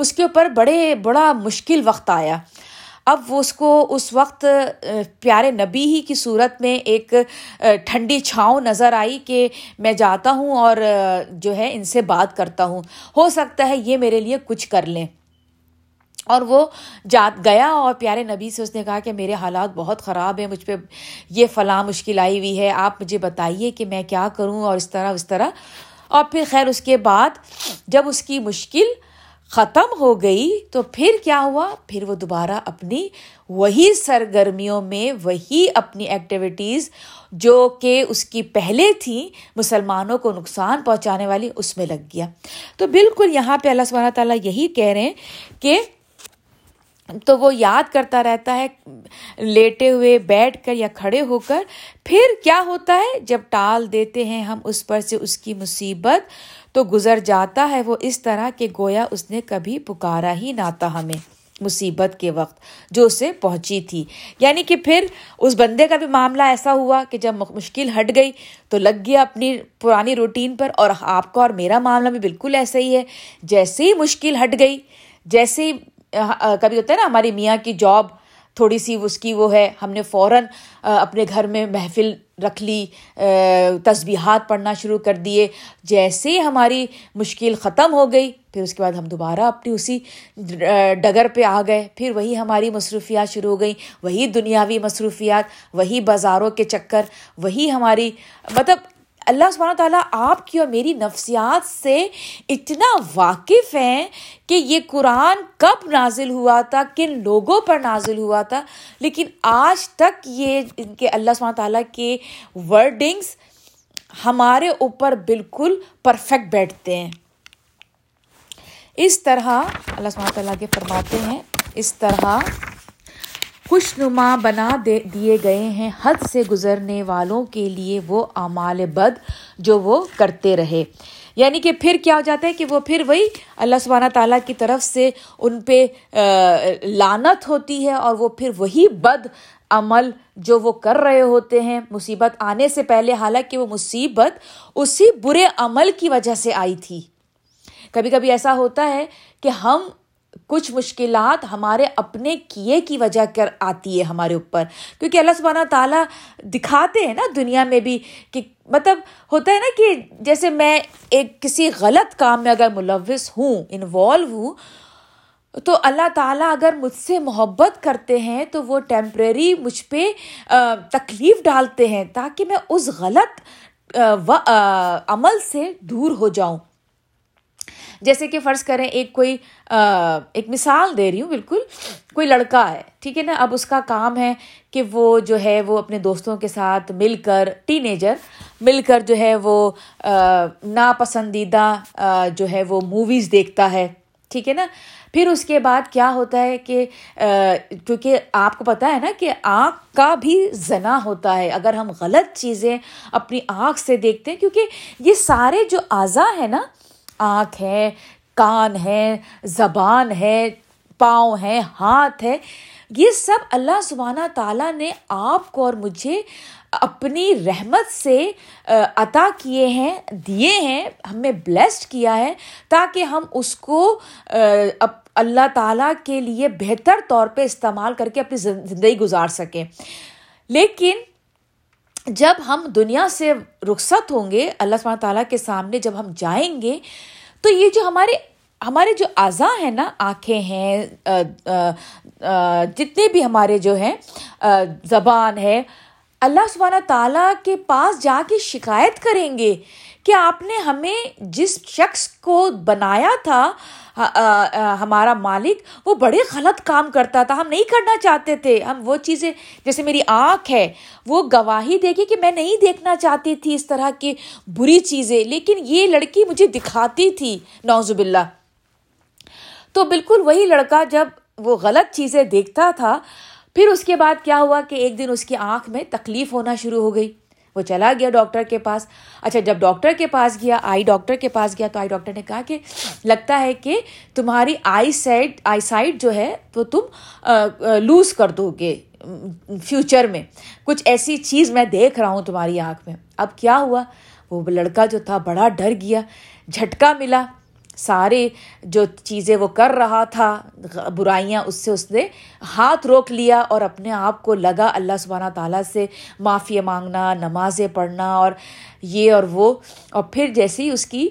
اس 0.00 0.12
کے 0.12 0.22
اوپر 0.22 0.48
بڑے 0.48 0.94
بڑا 0.94 1.32
مشکل 1.32 1.80
وقت 1.84 2.10
آیا۔ 2.10 2.36
اب 3.06 3.20
وہ 3.28 3.38
اس 3.38 3.52
کو 3.52 3.86
اس 3.90 4.12
وقت 4.12 4.44
پیارے 5.20 5.50
نبی 5.50 5.84
ہی 5.84 6.00
کی 6.00 6.14
صورت 6.14 6.60
میں 6.60 6.74
ایک 6.74 7.14
ٹھنڈی 7.84 8.20
چھاؤں 8.20 8.60
نظر 8.60 8.92
آئی 8.92 9.18
کہ 9.24 9.48
میں 9.78 9.92
جاتا 9.92 10.30
ہوں 10.30 10.52
اور 10.52 10.76
جو 11.30 11.56
ہے 11.56 11.70
ان 11.74 11.84
سے 11.84 12.02
بات 12.02 12.36
کرتا 12.36 12.64
ہوں۔ 12.64 12.82
ہو 13.16 13.28
سکتا 13.28 13.68
ہے 13.68 13.76
یہ 13.76 13.96
میرے 13.96 14.20
لیے 14.20 14.36
کچھ 14.44 14.68
کر 14.68 14.86
لیں۔ 14.86 15.06
اور 16.24 16.42
وہ 16.42 16.66
جات 17.10 17.44
گیا 17.44 17.68
اور 17.68 17.94
پیارے 17.94 18.24
نبی 18.24 18.50
سے 18.50 18.62
اس 18.62 18.74
نے 18.74 18.84
کہا 18.84 18.98
کہ 19.00 19.12
میرے 19.12 19.34
حالات 19.34 19.70
بہت 19.74 20.02
خراب 20.02 20.38
ہیں، 20.38 20.46
مجھ 20.46 20.64
پہ 20.66 20.76
یہ 21.30 21.46
فلاں 21.54 21.84
مشکل 21.84 22.18
آئی 22.18 22.38
ہوئی 22.38 22.60
ہے، 22.60 22.70
آپ 22.70 23.02
مجھے 23.02 23.18
بتائیے 23.18 23.70
کہ 23.70 23.84
میں 23.84 24.02
کیا 24.02 24.28
کروں 24.36 24.62
اور 24.62 24.76
اس 24.76 24.90
طرح 24.90 25.12
اس 25.12 25.26
طرح۔ 25.26 25.50
اور 26.08 26.24
پھر 26.24 26.42
خیر، 26.50 26.66
اس 26.66 26.80
کے 26.80 26.96
بعد 26.96 27.30
جب 27.88 28.08
اس 28.08 28.22
کی 28.22 28.38
مشکل 28.38 28.84
ختم 29.50 30.00
ہو 30.00 30.22
گئی 30.22 30.58
تو 30.70 30.82
پھر 30.82 31.10
کیا 31.24 31.40
ہوا؟ 31.40 31.74
پھر 31.86 32.02
وہ 32.02 32.14
دوبارہ 32.14 32.60
اپنی 32.64 33.08
وہی 33.48 33.94
سرگرمیوں 33.94 34.82
میں 34.82 35.12
وہی 35.22 35.66
اپنی 35.74 36.04
ایکٹیویٹیز 36.04 36.90
جو 37.32 37.68
کہ 37.68 38.04
اس 38.08 38.24
کی 38.24 38.42
پہلے 38.42 38.92
تھیں 38.92 39.28
مسلمانوں 39.56 40.18
کو 40.18 40.32
نقصان 40.32 40.82
پہنچانے 40.82 41.26
والی، 41.26 41.50
اس 41.56 41.76
میں 41.76 41.86
لگ 41.86 42.06
گیا۔ 42.14 42.26
تو 42.76 42.86
بالکل 42.86 43.34
یہاں 43.34 43.58
پہ 43.58 43.68
اللہ 43.68 43.82
سبحانہ 43.86 44.10
تعالیٰ 44.14 44.36
یہی 44.44 44.68
کہہ 44.68 44.84
رہے 44.84 45.00
ہیں 45.00 45.12
کہ 45.60 45.80
تو 47.26 47.38
وہ 47.38 47.54
یاد 47.54 47.92
کرتا 47.92 48.22
رہتا 48.22 48.56
ہے، 48.56 48.66
لیٹے 49.38 49.90
ہوئے 49.90 50.18
بیٹھ 50.18 50.56
کر 50.64 50.74
یا 50.74 50.88
کھڑے 50.94 51.20
ہو 51.20 51.38
کر، 51.38 51.62
پھر 52.04 52.34
کیا 52.44 52.62
ہوتا 52.66 52.96
ہے؟ 52.96 53.18
جب 53.20 53.40
ٹال 53.50 53.90
دیتے 53.92 54.24
ہیں 54.24 54.42
ہم 54.42 54.58
اس 54.64 54.86
پر 54.86 55.00
سے 55.00 55.16
اس 55.16 55.36
کی 55.38 55.54
مصیبت، 55.54 56.30
تو 56.72 56.84
گزر 56.84 57.18
جاتا 57.18 57.68
ہے 57.70 57.82
وہ 57.82 57.96
اس 58.00 58.22
طرح 58.22 58.50
کہ 58.56 58.66
گویا 58.78 59.06
اس 59.10 59.30
نے 59.30 59.40
کبھی 59.46 59.78
پکارا 59.78 60.34
ہی 60.34 60.52
نہ 60.52 60.70
تھا 60.78 60.92
ہمیں 60.94 61.18
مصیبت 61.60 62.14
کے 62.20 62.30
وقت، 62.30 62.60
جو 62.90 63.04
اسے 63.04 63.30
پہنچی 63.32 63.80
تھی۔ 63.80 64.04
یعنی 64.40 64.62
کہ 64.62 64.76
پھر 64.76 65.06
اس 65.38 65.54
بندے 65.54 65.88
کا 65.88 65.96
بھی 65.96 66.06
معاملہ 66.06 66.42
ایسا 66.42 66.72
ہوا 66.72 67.02
کہ 67.10 67.18
جب 67.18 67.34
مشکل 67.50 67.88
ہٹ 67.98 68.14
گئی 68.16 68.30
تو 68.68 68.78
لگ 68.78 69.02
گیا 69.06 69.20
اپنی 69.22 69.56
پرانی 69.78 70.16
روٹین 70.16 70.56
پر، 70.56 70.70
اور 70.76 70.90
آپ 71.00 71.32
کا 71.34 71.40
اور 71.40 71.50
میرا 71.50 71.78
معاملہ 71.78 72.08
بھی 72.08 72.18
بالکل 72.18 72.54
ایسا 72.54 72.78
ہی 72.78 72.96
ہے۔ 72.96 73.02
جیسے 73.42 73.84
ہی 73.84 73.92
مشکل 73.94 74.36
ہٹ 74.44 74.58
گئی، 74.58 74.78
جیسے 75.26 75.64
ہی 75.64 75.72
ہاں، 76.12 76.56
کبھی 76.60 76.76
ہوتا 76.76 76.92
ہے 76.92 76.98
نا 76.98 77.06
ہماری 77.06 77.30
میاں 77.32 77.56
کی 77.64 77.72
جاب 77.72 78.06
تھوڑی 78.56 78.78
سی 78.78 78.94
اس 78.94 79.18
کی 79.18 79.32
وہ 79.34 79.52
ہے، 79.52 79.68
ہم 79.82 79.90
نے 79.90 80.02
فوراً 80.02 80.44
اپنے 80.82 81.24
گھر 81.28 81.46
میں 81.46 81.64
محفل 81.66 82.12
رکھ 82.44 82.62
لی 82.62 82.84
تسبیحات 83.84 84.48
پڑھنا 84.48 84.72
شروع 84.72 84.98
کر 84.98 85.16
دیے۔ 85.16 85.46
جیسے 85.84 86.38
ہماری 86.38 86.84
مشکل 87.14 87.54
ختم 87.54 87.94
ہو 87.94 88.10
گئی، 88.12 88.30
پھر 88.52 88.62
اس 88.62 88.74
کے 88.74 88.82
بعد 88.82 88.92
ہم 88.92 89.04
دوبارہ 89.04 89.40
اپنی 89.40 89.72
اسی 89.72 89.98
ڈگر 91.02 91.26
پہ 91.34 91.44
آ 91.44 91.60
گئے۔ 91.66 91.86
پھر 91.96 92.12
وہی 92.14 92.36
ہماری 92.36 92.70
مصروفیات 92.70 93.32
شروع 93.32 93.50
ہو 93.50 93.60
گئیں، 93.60 93.74
وہی 94.02 94.26
دنیاوی 94.26 94.78
مصروفیات، 94.78 95.44
وہی 95.74 96.00
بازاروں 96.00 96.50
کے 96.50 96.64
چکر، 96.64 97.02
وہی 97.38 97.70
ہماری 97.70 98.10
مطلب 98.50 98.78
اللہ 99.26 99.50
سبحانہ 99.52 99.72
تعالیٰ 99.72 100.00
آپ 100.10 100.46
کی 100.46 100.58
اور 100.58 100.66
میری 100.66 100.92
نفسیات 100.92 101.66
سے 101.66 102.08
اتنا 102.48 102.96
واقف 103.14 103.74
ہیں 103.74 104.06
کہ 104.46 104.54
یہ 104.54 104.80
قرآن 104.86 105.36
کب 105.56 105.90
نازل 105.90 106.30
ہوا 106.30 106.60
تھا، 106.60 106.82
کن 106.96 107.22
لوگوں 107.22 107.60
پر 107.60 107.80
نازل 107.80 108.18
ہوا 108.18 108.42
تھا۔ 108.42 108.62
لیکن 109.00 109.26
آج 109.42 109.88
تک 109.88 110.26
یہ 110.26 110.62
ان 110.76 110.94
کے 110.94 111.08
اللہ 111.08 111.30
سبحانہ 111.36 111.56
تعالیٰ 111.56 111.82
کے 111.92 112.16
ورڈنگس 112.54 113.36
ہمارے 114.24 114.68
اوپر 114.68 115.14
بالکل 115.14 115.80
پرفیکٹ 116.02 116.52
بیٹھتے 116.52 116.96
ہیں۔ 116.96 117.10
اس 118.96 119.22
طرح 119.22 119.62
اللہ 119.96 120.08
سبحانہ 120.08 120.30
تعالیٰ 120.30 120.54
کے 120.60 120.66
فرماتے 120.74 121.18
ہیں، 121.18 121.38
اس 121.74 121.94
طرح 121.94 122.38
خوش 123.70 123.98
نما 123.98 124.36
بنا 124.36 124.76
دے 124.86 125.00
دیے 125.14 125.36
گئے 125.44 125.58
ہیں۔ 125.58 125.90
حد 126.04 126.14
سے 126.32 126.42
گزرنے 126.50 127.02
والوں 127.02 127.44
کے 127.44 127.68
لیے 127.68 128.00
وہ 128.06 128.26
اعمال 128.36 128.86
بد 128.86 129.30
جو 129.58 129.80
وہ 129.80 130.04
کرتے 130.16 130.56
رہے۔ 130.56 130.84
یعنی 131.36 131.60
کہ 131.60 131.72
پھر 131.72 131.96
کیا 132.04 132.14
ہو 132.14 132.20
جاتا 132.20 132.48
ہے 132.48 132.52
کہ 132.52 132.64
وہ 132.68 132.80
پھر 132.80 133.02
وہی 133.06 133.24
اللہ 133.56 133.76
سبحانہ 133.80 134.04
تعالیٰ 134.14 134.38
کی 134.46 134.54
طرف 134.54 134.84
سے 134.84 135.10
ان 135.38 135.60
پہ 135.60 135.86
لانت 136.82 137.48
ہوتی 137.48 137.86
ہے 137.86 137.92
اور 137.92 138.14
وہ 138.14 138.28
پھر 138.28 138.50
وہی 138.58 138.88
بد 138.88 139.26
عمل 139.70 140.10
جو 140.36 140.60
وہ 140.60 140.72
کر 140.72 140.96
رہے 140.96 141.20
ہوتے 141.20 141.60
ہیں۔ 141.60 141.80
مصیبت 141.90 142.36
آنے 142.38 142.68
سے 142.68 142.82
پہلے، 142.82 143.12
حالانکہ 143.12 143.58
وہ 143.58 143.66
مصیبت 143.70 144.38
اسی 144.74 145.06
برے 145.22 145.46
عمل 145.56 145.90
کی 146.00 146.08
وجہ 146.08 146.34
سے 146.34 146.52
آئی 146.52 146.76
تھی۔ 146.76 147.00
کبھی 147.90 148.10
کبھی 148.10 148.30
ایسا 148.30 148.54
ہوتا 148.54 148.88
ہے 148.88 149.06
کہ 149.40 149.48
ہم 149.48 149.80
کچھ 150.50 150.70
مشکلات 150.72 151.44
ہمارے 151.52 151.86
اپنے 151.96 152.36
کیے 152.48 152.80
کی 152.80 152.96
وجہ 152.98 153.24
کر 153.34 153.48
آتی 153.60 153.98
ہے 153.98 154.04
ہمارے 154.04 154.34
اوپر۔ 154.34 154.64
کیونکہ 154.98 155.18
اللہ 155.18 155.30
سبحانہ 155.36 155.64
تعالیٰ 155.70 156.02
دکھاتے 156.54 157.06
ہیں 157.06 157.14
نا 157.14 157.26
دنیا 157.36 157.64
میں 157.64 157.80
بھی 157.80 157.98
کہ 158.32 158.40
مطلب 158.70 158.98
ہوتا 159.32 159.52
ہے 159.52 159.58
نا 159.58 159.70
کہ 159.76 159.94
جیسے 160.24 160.50
میں 160.50 160.78
ایک 161.10 161.40
کسی 161.42 161.70
غلط 161.80 162.14
کام 162.18 162.42
میں 162.42 162.50
اگر 162.50 162.68
ملوث 162.74 163.30
ہوں 163.36 163.64
انوالو 163.70 164.26
ہوں، 164.28 164.54
تو 165.64 165.76
اللہ 165.82 166.08
تعالیٰ 166.14 166.50
اگر 166.52 166.74
مجھ 166.80 166.92
سے 166.96 167.18
محبت 167.18 167.82
کرتے 167.82 168.18
ہیں 168.18 168.44
تو 168.52 168.62
وہ 168.64 168.78
ٹیمپریری 168.88 169.52
مجھ 169.54 169.82
پہ 169.88 170.06
تکلیف 170.92 171.42
ڈالتے 171.44 171.88
ہیں 171.88 172.04
تاکہ 172.12 172.44
میں 172.44 172.56
اس 172.68 172.88
غلط 172.98 173.96
عمل 175.08 175.38
سے 175.44 175.72
دور 175.80 176.10
ہو 176.10 176.28
جاؤں۔ 176.28 176.58
جیسے 178.02 178.26
کہ 178.28 178.40
فرض 178.40 178.62
کریں 178.64 178.84
ایک 178.84 179.12
کوئی 179.12 179.36
ایک 179.70 180.48
مثال 180.48 180.96
دے 180.96 181.10
رہی 181.10 181.20
ہوں، 181.22 181.28
بالکل، 181.28 181.58
کوئی 182.14 182.26
لڑکا 182.26 182.70
ہے، 182.70 182.82
ٹھیک 183.00 183.18
ہے 183.18 183.22
نا؟ 183.22 183.34
اب 183.38 183.54
اس 183.54 183.66
کا 183.66 183.80
کام 183.86 184.16
ہے 184.16 184.32
کہ 184.72 184.82
وہ 184.92 185.18
جو 185.20 185.40
ہے 185.40 185.60
وہ 185.66 185.78
اپنے 185.78 185.98
دوستوں 185.98 186.36
کے 186.36 186.48
ساتھ 186.48 186.92
مل 186.92 187.16
کر 187.24 187.48
ٹین 187.66 187.86
ایجر 187.86 188.14
مل 188.60 188.80
کر 188.86 189.00
جو 189.06 189.16
ہے 189.18 189.34
وہ 189.42 189.70
ناپسندیدہ 190.64 191.74
جو 192.36 192.50
ہے 192.50 192.62
وہ 192.68 192.80
موویز 192.88 193.30
دیکھتا 193.32 193.70
ہے، 193.72 193.86
ٹھیک 194.30 194.48
ہے 194.48 194.54
نا؟ 194.54 194.66
پھر 195.12 195.28
اس 195.28 195.44
کے 195.44 195.58
بعد 195.58 195.90
کیا 195.92 196.10
ہوتا 196.14 196.42
ہے 196.42 196.58
کہ 196.58 196.84
کیونکہ 197.16 198.18
آپ 198.32 198.58
کو 198.58 198.64
پتا 198.64 198.92
ہے 198.94 198.98
نا 199.00 199.10
کہ 199.18 199.32
آنکھ 199.42 199.78
کا 199.96 200.14
بھی 200.20 200.36
زنا 200.56 200.98
ہوتا 201.04 201.36
ہے، 201.36 201.48
اگر 201.50 201.74
ہم 201.74 201.90
غلط 202.00 202.36
چیزیں 202.38 202.76
اپنی 203.12 203.40
آنکھ 203.48 203.80
سے 203.80 203.96
دیکھتے 203.96 204.30
ہیں، 204.30 204.38
کیونکہ 204.38 204.66
یہ 205.00 205.14
سارے 205.16 205.64
جو 205.70 205.78
اعضا 205.90 206.24
ہے 206.38 206.46
نا 206.46 206.60
آنکھ 207.20 207.62
ہے، 207.62 207.90
کان 208.34 208.76
ہے، 208.84 209.16
زبان 209.44 210.10
ہے، 210.12 210.48
پاؤں 210.98 211.36
ہے 211.42 211.60
ہاتھ 211.80 212.24
ہے۔ 212.24 212.36
یہ 212.96 213.10
سب 213.10 213.38
اللہ 213.52 213.80
سبحانہ 213.82 214.26
تعالیٰ 214.34 214.72
نے 214.72 214.90
آپ 215.08 215.52
کو 215.52 215.64
اور 215.64 215.74
مجھے 215.74 216.22
اپنی 216.72 217.32
رحمت 217.46 217.92
سے 217.92 218.30
عطا 218.96 219.28
کیے 219.42 219.66
ہیں، 219.66 219.98
دیے 220.10 220.60
ہیں 220.60 220.88
ہمیں 221.10 221.32
بلیسڈ 221.32 221.90
کیا 221.90 222.16
ہے 222.16 222.34
تاکہ 222.68 223.02
ہم 223.02 223.22
اس 223.34 223.54
کو 223.56 224.00
اللہ 225.14 225.46
تعالیٰ 225.54 225.92
کے 226.04 226.20
لیے 226.20 226.48
بہتر 226.48 226.94
طور 227.08 227.26
پہ 227.26 227.42
استعمال 227.42 227.94
کر 227.94 228.08
کے 228.08 228.20
اپنی 228.20 228.36
زندگی 228.36 228.98
گزار 228.98 229.28
سکیں۔ 229.28 229.64
لیکن 230.48 230.96
جب 232.06 232.34
ہم 232.46 232.66
دنیا 232.74 233.06
سے 233.10 233.32
رخصت 233.68 234.10
ہوں 234.12 234.30
گے 234.30 234.48
اللہ 234.58 234.76
سبحانہ 234.82 235.00
تعالیٰ 235.00 235.22
کے 235.30 235.36
سامنے 235.36 235.78
جب 235.78 235.98
ہم 235.98 236.12
جائیں 236.16 236.60
گے، 236.62 236.78
تو 237.42 237.48
یہ 237.48 237.68
جو 237.74 237.86
ہمارے 237.86 238.12
ہمارے 238.60 238.92
جو 238.98 239.06
اعضاء 239.16 239.60
ہیں 239.60 239.70
نا، 239.70 239.88
آنکھیں 239.98 240.40
ہیں 240.40 240.86
جتنے 242.76 243.08
بھی 243.12 243.24
ہمارے 243.24 243.58
جو 243.58 243.74
ہیں 243.76 243.94
زبان 244.90 245.38
ہے 245.38 245.62
اللہ 246.20 246.40
سبحانہ 246.54 246.76
تعالیٰ 246.86 247.32
کے 247.44 247.56
پاس 247.56 248.02
جا 248.02 248.20
کے 248.28 248.38
شکایت 248.38 248.98
کریں 249.02 249.38
گے 249.38 249.54
کہ 250.04 250.12
آپ 250.12 250.42
نے 250.42 250.56
ہمیں 250.56 251.22
جس 251.36 251.58
شخص 251.66 252.08
کو 252.20 252.50
بنایا 252.64 253.10
تھا 253.24 253.50
ہمارا 254.80 255.14
مالک، 255.14 255.86
وہ 255.86 255.94
بڑے 255.94 256.18
غلط 256.34 256.60
کام 256.64 256.90
کرتا 256.90 257.22
تھا، 257.22 257.34
ہم 257.34 257.48
نہیں 257.48 257.62
کرنا 257.70 257.96
چاہتے 258.02 258.36
تھے۔ 258.36 258.62
ہم 258.62 258.80
وہ 258.84 258.96
چیزیں، 258.96 259.30
جیسے 259.64 259.82
میری 259.82 260.00
آنکھ 260.06 260.50
ہے، 260.50 260.66
وہ 261.06 261.22
گواہی 261.32 261.78
دے 261.78 261.92
گی 261.96 262.04
کہ 262.04 262.16
میں 262.20 262.30
نہیں 262.30 262.56
دیکھنا 262.60 262.96
چاہتی 262.96 263.34
تھی 263.36 263.54
اس 263.54 263.66
طرح 263.66 263.90
کی 263.98 264.12
بری 264.46 264.78
چیزیں۔ 264.80 265.24
لیکن 265.24 265.58
یہ 265.64 265.86
لڑکی 265.86 266.24
مجھے 266.24 266.46
دکھاتی 266.46 267.10
تھی 267.10 267.38
نوزب 267.64 267.98
اللہ 267.98 268.28
تو 269.72 269.84
بالکل 269.84 270.20
وہی 270.24 270.46
لڑکا 270.46 270.84
جب 270.90 271.08
وہ 271.38 271.56
غلط 271.56 271.94
چیزیں 271.94 272.22
دیکھتا 272.22 272.70
تھا 272.76 272.98
پھر 273.56 273.68
اس 273.68 273.84
کے 273.84 273.96
بعد 273.96 274.24
کیا 274.24 274.38
ہوا 274.40 274.60
کہ 274.68 274.74
ایک 274.74 274.98
دن 274.98 275.10
اس 275.10 275.24
کی 275.24 275.36
آنکھ 275.36 275.70
میں 275.70 275.82
تکلیف 275.90 276.32
ہونا 276.32 276.54
شروع 276.54 276.82
ہو 276.82 276.94
گئی۔ 276.94 277.12
وہ 277.56 277.60
چلا 277.60 277.92
گیا 277.98 278.10
ڈاکٹر 278.10 278.42
کے 278.48 278.58
پاس۔ 278.58 278.86
اچھا 279.22 279.40
جب 279.40 279.56
ڈاکٹر 279.58 279.92
کے 279.98 280.06
پاس 280.06 280.36
گیا، 280.42 280.58
آئی 280.62 280.82
ڈاکٹر 280.82 281.16
کے 281.16 281.28
پاس 281.28 281.58
گیا 281.58 281.68
تو 281.72 281.78
آئی 281.78 281.88
ڈاکٹر 281.88 282.12
نے 282.12 282.22
کہا 282.22 282.40
کہ 282.46 282.58
لگتا 283.04 283.40
ہے 283.40 283.52
کہ 283.52 283.80
تمہاری 284.14 284.54
آئی 284.64 284.92
سائڈ 284.92 285.40
آئی 285.44 285.60
سائڈ 285.60 286.00
جو 286.02 286.14
ہے 286.14 286.34
تو 286.52 286.64
تم 286.64 287.26
لوز 287.82 288.12
کر 288.14 288.30
دو 288.30 288.50
گے 288.58 288.74
فیوچر 289.64 290.06
میں۔ 290.10 290.22
کچھ 290.64 290.82
ایسی 290.84 291.16
چیز 291.16 291.50
میں 291.50 291.64
دیکھ 291.64 291.98
رہا 292.00 292.08
ہوں 292.08 292.22
تمہاری 292.22 292.60
آنکھ 292.60 292.88
میں۔ 292.88 292.96
اب 293.16 293.36
کیا 293.38 293.58
ہوا؟ 293.58 293.82
وہ 294.30 294.50
لڑکا 294.50 294.86
جو 294.86 294.98
تھا 294.98 295.18
بڑا 295.18 295.48
ڈر 295.48 295.72
گیا، 295.80 296.00
جھٹکا 296.48 296.92
ملا۔ 296.98 297.24
سارے 297.76 298.28
جو 298.62 298.84
چیزیں 299.04 299.36
وہ 299.36 299.48
کر 299.48 299.70
رہا 299.70 300.04
تھا، 300.04 300.42
برائیاں 300.96 301.42
اس 301.46 301.54
سے 301.54 301.70
اس 301.70 301.90
نے 301.90 302.06
ہاتھ 302.58 302.86
روک 302.86 303.12
لیا 303.12 303.40
اور 303.40 303.60
اپنے 303.60 303.90
آپ 303.90 304.22
کو 304.22 304.34
لگا 304.34 304.70
اللہ 304.74 304.96
سبحانہ 304.98 305.28
تعالیٰ 305.34 305.62
سے 305.72 305.86
معافی 306.18 306.60
مانگنا، 306.60 307.14
نمازیں 307.14 307.68
پڑھنا 307.74 308.14
اور 308.14 308.32
یہ 308.82 309.12
اور 309.12 309.22
وہ۔ 309.22 309.54
اور 309.90 310.02
پھر 310.02 310.26
جیسے 310.34 310.62
ہی 310.62 310.70
اس 310.70 310.86
کی 310.86 311.08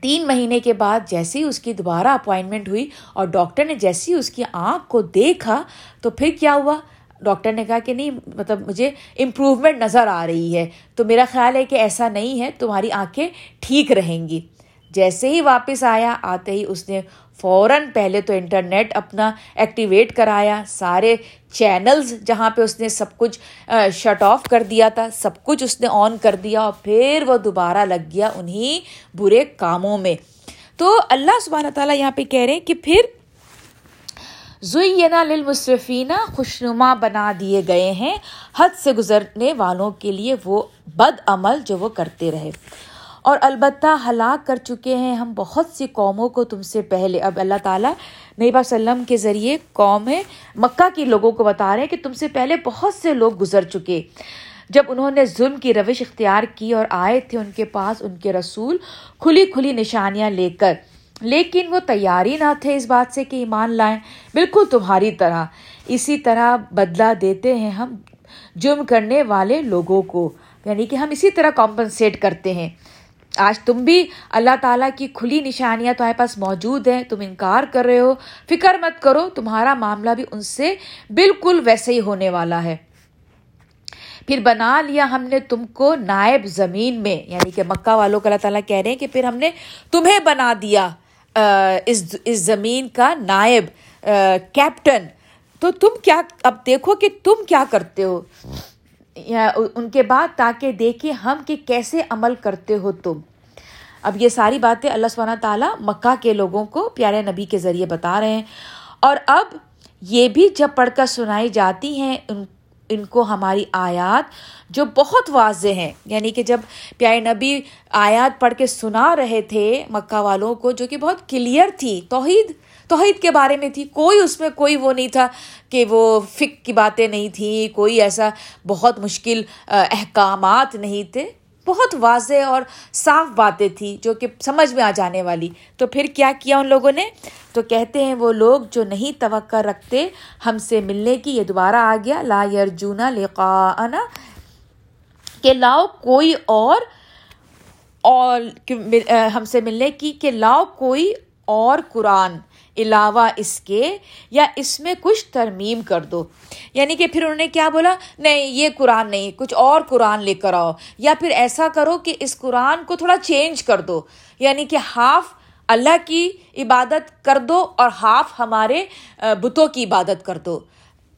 تین 0.00 0.26
مہینے 0.26 0.60
کے 0.60 0.72
بعد 0.72 1.00
جیسے 1.10 1.38
ہی 1.38 1.44
اس 1.44 1.60
کی 1.60 1.72
دوبارہ 1.72 2.06
اپوائنٹمنٹ 2.06 2.68
ہوئی 2.68 2.88
اور 3.12 3.26
ڈاکٹر 3.26 3.64
نے 3.64 3.74
جیسے 3.74 4.12
ہی 4.12 4.16
اس 4.18 4.30
کی 4.30 4.42
آنکھ 4.52 4.88
کو 4.88 5.02
دیکھا 5.02 5.62
تو 6.00 6.10
پھر 6.10 6.30
کیا 6.40 6.54
ہوا؟ 6.54 6.78
ڈاکٹر 7.20 7.52
نے 7.52 7.64
کہا 7.64 7.78
کہ 7.78 7.94
نہیں 7.94 8.10
مطلب 8.34 8.68
مجھے 8.68 8.90
امپروومنٹ 9.18 9.78
نظر 9.78 10.06
آ 10.06 10.26
رہی 10.26 10.56
ہے۔ 10.56 10.70
تو 10.94 11.04
میرا 11.04 11.24
خیال 11.32 11.56
ہے 11.56 11.64
کہ 11.64 11.74
ایسا 11.74 12.08
نہیں 12.08 12.40
ہے، 12.40 12.50
تمہاری 12.58 12.92
آنکھیں 12.92 13.28
ٹھیک 13.60 13.92
رہیں 13.92 14.28
گی۔ 14.28 14.40
جیسے 14.90 15.28
ہی 15.28 15.40
واپس 15.40 15.82
آیا، 15.84 16.14
آتے 16.22 16.52
ہی 16.52 16.64
اس 16.68 16.88
نے 16.88 17.00
فوراً 17.40 17.84
پہلے 17.94 18.20
تو 18.20 18.32
انٹرنیٹ 18.32 18.96
اپنا 18.96 19.30
ایکٹیویٹ 19.54 20.14
کرایا، 20.16 20.62
سارے 20.68 21.14
چینلز 21.52 22.12
جہاں 22.26 22.50
پہ 22.50 22.62
اس 22.62 22.78
نے 22.80 22.88
سب 22.88 23.16
کچھ 23.16 23.38
شٹ 23.92 24.22
آف 24.22 24.42
کر 24.50 24.62
دیا 24.62 24.88
تھا، 24.88 25.06
سب 25.12 25.42
کچھ 25.44 25.62
اس 25.64 25.80
نے 25.80 25.86
آن 25.90 26.16
کر 26.22 26.34
دیا 26.42 26.60
اور 26.60 26.72
پھر 26.82 27.24
وہ 27.26 27.36
دوبارہ 27.36 27.84
لگ 27.84 28.10
گیا 28.12 28.30
انہیں 28.36 29.16
برے 29.16 29.44
کاموں 29.56 29.96
میں۔ 29.98 30.14
تو 30.76 30.98
اللہ 31.08 31.38
سبحانہ 31.44 31.68
تعالیٰ 31.74 31.96
یہاں 31.96 32.10
پہ 32.10 32.24
کہہ 32.24 32.44
رہے 32.46 32.52
ہیں 32.52 32.60
کہ 32.60 32.74
پھر 32.74 33.08
زینا 34.62 35.22
للمصرفینہ 35.24 36.12
خوشنما 36.34 36.92
بنا 36.94 37.32
دیے 37.40 37.60
گئے 37.68 37.90
ہیں، 37.92 38.14
حد 38.58 38.78
سے 38.82 38.92
گزرنے 38.92 39.52
والوں 39.52 39.90
کے 39.90 40.12
لیے 40.12 40.34
وہ 40.44 40.62
بد 40.96 41.20
عمل 41.26 41.60
جو 41.64 41.78
وہ 41.78 41.88
کرتے 41.88 42.30
رہے۔ 42.30 42.50
اور 43.22 43.38
البتہ 43.40 43.86
ہلاک 44.08 44.46
کر 44.46 44.56
چکے 44.56 44.96
ہیں 44.96 45.14
ہم 45.14 45.32
بہت 45.36 45.66
سی 45.72 45.86
قوموں 45.86 46.28
کو 46.28 46.44
تم 46.44 46.62
سے 46.62 46.82
پہلے۔ 46.82 47.20
اب 47.20 47.40
اللہ 47.40 47.54
تعالیٰ 47.62 47.90
نبی 48.40 48.50
وسلم 48.54 49.02
کے 49.08 49.16
ذریعے 49.16 49.56
قوم 49.72 50.10
مکہ 50.56 50.88
کے 50.94 51.04
لوگوں 51.04 51.32
کو 51.32 51.44
بتا 51.44 51.76
رہے 51.76 51.82
ہیں 51.82 51.88
کہ 51.88 51.96
تم 52.02 52.12
سے 52.12 52.28
پہلے 52.28 52.56
بہت 52.64 52.94
سے 52.94 53.14
لوگ 53.14 53.40
گزر 53.40 53.64
چکے۔ 53.64 54.02
جب 54.70 54.82
انہوں 54.88 55.10
نے 55.10 55.24
ظلم 55.24 55.56
کی 55.56 55.74
روش 55.74 56.02
اختیار 56.02 56.42
کی 56.54 56.72
اور 56.72 56.86
آئے 56.90 57.20
تھے 57.20 57.38
ان 57.38 57.50
کے 57.56 57.64
پاس، 57.64 58.02
ان 58.02 58.16
کے 58.16 58.32
رسول 58.32 58.76
کھلی 59.18 59.46
کھلی 59.46 59.72
نشانیاں 59.72 60.30
لے 60.30 60.50
کر۔ 60.50 60.74
لیکن 61.20 61.66
وہ 61.70 61.78
تیاری 61.86 62.36
نہ 62.36 62.52
تھے 62.60 62.76
اس 62.76 62.86
بات 62.86 63.14
سے 63.14 63.24
کہ 63.24 63.36
ایمان 63.36 63.70
لائیں۔ 63.70 63.98
بالکل 64.34 64.62
تمہاری 64.70 65.10
طرح۔ 65.10 65.44
اسی 65.86 66.18
طرح 66.18 66.56
بدلہ 66.70 67.14
دیتے 67.20 67.54
ہیں 67.54 67.70
ہم 67.70 67.94
جرم 68.56 68.84
کرنے 68.84 69.22
والے 69.22 69.62
لوگوں 69.62 70.02
کو۔ 70.02 70.30
یعنی 70.64 70.86
کہ 70.86 70.96
ہم 70.96 71.10
اسی 71.10 71.30
طرح 71.30 71.50
کمپنسیٹ 71.50 72.22
کرتے 72.22 72.54
ہیں۔ 72.54 72.68
آج 73.38 73.58
تم 73.58 73.84
بھی 73.84 74.04
اللہ 74.30 74.56
تعالیٰ 74.60 74.88
کی 74.96 75.06
کھلی 75.14 75.40
نشانیاں 75.40 75.92
تمہارے 75.98 76.14
پاس 76.16 76.36
موجود 76.38 76.88
ہیں، 76.88 77.02
تم 77.02 77.20
انکار 77.20 77.64
کر 77.72 77.84
رہے 77.84 77.98
ہو۔ 78.00 78.12
فکر 78.48 78.78
مت 78.80 79.00
کرو، 79.02 79.28
تمہارا 79.34 79.74
معاملہ 79.74 80.10
بھی 80.16 80.24
ان 80.30 80.40
سے 80.42 80.74
بالکل 81.10 81.60
ویسے 81.64 81.92
ہی 81.92 82.00
ہونے 82.00 82.30
والا 82.30 82.62
ہے۔ 82.62 82.76
پھر 84.26 84.40
بنا 84.44 84.80
لیا 84.80 85.06
ہم 85.10 85.22
نے 85.22 85.38
تم 85.40 85.66
کو 85.72 85.94
نائب 85.94 86.46
زمین 86.46 87.00
میں 87.02 87.16
یعنی 87.30 87.50
کہ 87.50 87.62
مکہ 87.68 87.94
والوں 87.96 88.20
کو 88.20 88.28
اللہ 88.28 88.42
تعالیٰ 88.42 88.60
کہہ 88.66 88.76
رہے 88.76 88.90
ہیں 88.90 88.96
کہ 88.96 89.06
پھر 89.12 89.24
ہم 89.24 89.36
نے 89.36 89.50
تمہیں 89.90 90.18
بنا 90.24 90.52
دیا 90.62 90.88
اس 91.86 92.04
اس 92.24 92.38
زمین 92.40 92.88
کا 92.88 93.12
نائب 93.20 93.64
کیپٹن 94.54 95.06
تو 95.62 95.70
تم 95.70 95.98
کیا، 96.02 96.20
اب 96.42 96.54
دیکھو 96.66 96.94
کہ 96.94 97.08
تم 97.24 97.44
کیا 97.48 97.64
کرتے 97.70 98.04
ہو۔ 98.04 98.20
ان 99.74 99.90
کے 99.90 100.02
بعد 100.02 100.28
تاکہ 100.36 100.72
دیکھیں 100.72 101.12
ہم 101.12 101.38
کہ 101.46 101.56
کیسے 101.66 102.02
عمل 102.10 102.34
کرتے 102.34 102.76
ہو 102.76 102.92
تم۔ 102.92 103.12
اب 104.02 104.22
یہ 104.22 104.28
ساری 104.28 104.58
باتیں 104.58 104.90
اللہ 104.90 105.06
سبحانہ 105.10 105.40
تعالیٰ 105.40 105.74
مکہ 105.80 106.14
کے 106.22 106.32
لوگوں 106.32 106.64
کو 106.64 106.88
پیارے 106.88 107.22
نبی 107.22 107.44
کے 107.44 107.58
ذریعے 107.58 107.86
بتا 107.86 108.20
رہے 108.20 108.32
ہیں۔ 108.32 108.42
اور 109.00 109.16
اب 109.26 109.46
یہ 110.00 110.28
بھی 110.28 110.48
جب 110.56 110.68
پڑھ 110.74 110.90
کر 110.96 111.06
سنائی 111.06 111.48
جاتی 111.48 112.00
ہیں 112.00 112.16
ان 112.28 112.44
ان 112.88 113.04
کو 113.04 113.22
ہماری 113.22 113.64
آیات 113.72 114.30
جو 114.70 114.84
بہت 114.84 115.30
واضح 115.30 115.68
ہیں۔ 115.68 115.92
یعنی 116.06 116.30
کہ 116.30 116.42
جب 116.42 116.60
پیارے 116.98 117.20
نبی 117.20 117.60
آیات 117.90 118.40
پڑھ 118.40 118.54
کے 118.58 118.66
سنا 118.66 119.16
رہے 119.16 119.42
تھے 119.42 119.84
مکہ 119.90 120.16
والوں 120.16 120.54
کو 120.54 120.70
جو 120.70 120.86
کہ 120.86 120.96
بہت 120.96 121.28
کلیئر 121.28 121.68
تھی، 121.76 122.00
توحید 122.08 122.52
توحید 122.90 123.22
کے 123.22 123.30
بارے 123.30 123.56
میں 123.56 123.68
تھی، 123.68 123.84
کوئی 123.84 124.18
اس 124.18 124.40
میں 124.40 124.48
کوئی 124.54 124.76
وہ 124.76 124.92
نہیں 124.92 125.08
تھا 125.08 125.28
کہ 125.68 125.84
وہ 125.88 126.20
فک 126.20 126.64
کی 126.64 126.72
باتیں 126.72 127.08
نہیں 127.08 127.28
تھیں 127.28 127.76
کوئی 127.76 128.00
ایسا 128.00 128.28
بہت 128.66 128.98
مشکل 128.98 129.42
احکامات 129.66 130.74
نہیں 130.74 131.12
تھے۔ 131.12 131.30
بہت 131.66 131.94
واضح 132.00 132.34
اور 132.46 132.62
صاف 132.92 133.26
باتیں 133.36 133.68
تھیں 133.68 134.04
جو 134.04 134.14
کہ 134.14 134.26
سمجھ 134.40 134.74
میں 134.74 134.82
آ 134.82 134.90
جانے 134.94 135.22
والی۔ 135.22 135.48
تو 135.76 135.86
پھر 135.86 136.06
کیا 136.14 136.32
کیا 136.40 136.58
ان 136.58 136.66
لوگوں 136.66 136.92
نے؟ 136.92 137.04
تو 137.52 137.62
کہتے 137.62 138.04
ہیں 138.04 138.14
وہ 138.14 138.32
لوگ 138.32 138.60
جو 138.70 138.84
نہیں 138.84 139.20
توقع 139.20 139.56
رکھتے 139.56 140.08
ہم 140.46 140.58
سے 140.58 140.80
ملنے 140.80 141.16
کی، 141.16 141.30
یہ 141.30 141.44
دوبارہ 141.44 141.76
آ 141.76 141.96
گیا، 142.04 142.22
لا 142.22 142.44
یرجونا 142.52 143.10
لقاءنا۔ 143.10 144.00
کہ 145.42 145.52
لاؤ 145.52 145.86
کوئی 146.00 146.34
اور 146.46 146.76
اور 148.00 148.40
ہم 149.34 149.44
سے 149.44 149.60
ملنے 149.60 149.90
کی، 149.90 150.12
کہ 150.12 150.30
لاؤ 150.30 150.64
کوئی 150.64 151.12
اور 151.44 151.78
قرآن۔ 151.92 152.32
علاوہ 152.76 153.28
اس 153.36 153.60
کے 153.60 153.96
یا 154.30 154.46
اس 154.56 154.80
میں 154.80 154.94
کچھ 155.00 155.24
ترمیم 155.24 155.82
کر 155.82 156.00
دو۔ 156.00 156.24
یعنی 156.74 156.96
کہ 156.96 157.06
پھر 157.06 157.22
انہوں 157.22 157.36
نے 157.36 157.48
کیا 157.48 157.68
بولا؟ 157.68 157.94
نہیں، 158.18 158.46
یہ 158.46 158.68
قرآن 158.78 159.10
نہیں، 159.10 159.30
کچھ 159.38 159.54
اور 159.54 159.80
قرآن 159.80 160.22
لے 160.22 160.34
کر 160.34 160.52
آؤ۔ 160.52 160.72
یا 160.98 161.14
پھر 161.20 161.30
ایسا 161.30 161.68
کرو 161.74 161.98
کہ 161.98 162.14
اس 162.20 162.38
قرآن 162.38 162.84
کو 162.84 162.96
تھوڑا 162.96 163.16
چینج 163.22 163.62
کر 163.62 163.80
دو۔ 163.80 164.00
یعنی 164.38 164.64
کہ 164.64 164.78
ہاف 164.96 165.24
اللہ 165.68 165.96
کی 166.06 166.30
عبادت 166.58 167.24
کر 167.24 167.38
دو 167.38 167.66
اور 167.78 167.90
ہاف 168.02 168.40
ہمارے 168.40 168.84
بتوں 169.18 169.66
کی 169.66 169.84
عبادت 169.84 170.26
کر 170.26 170.38
دو۔ 170.38 170.60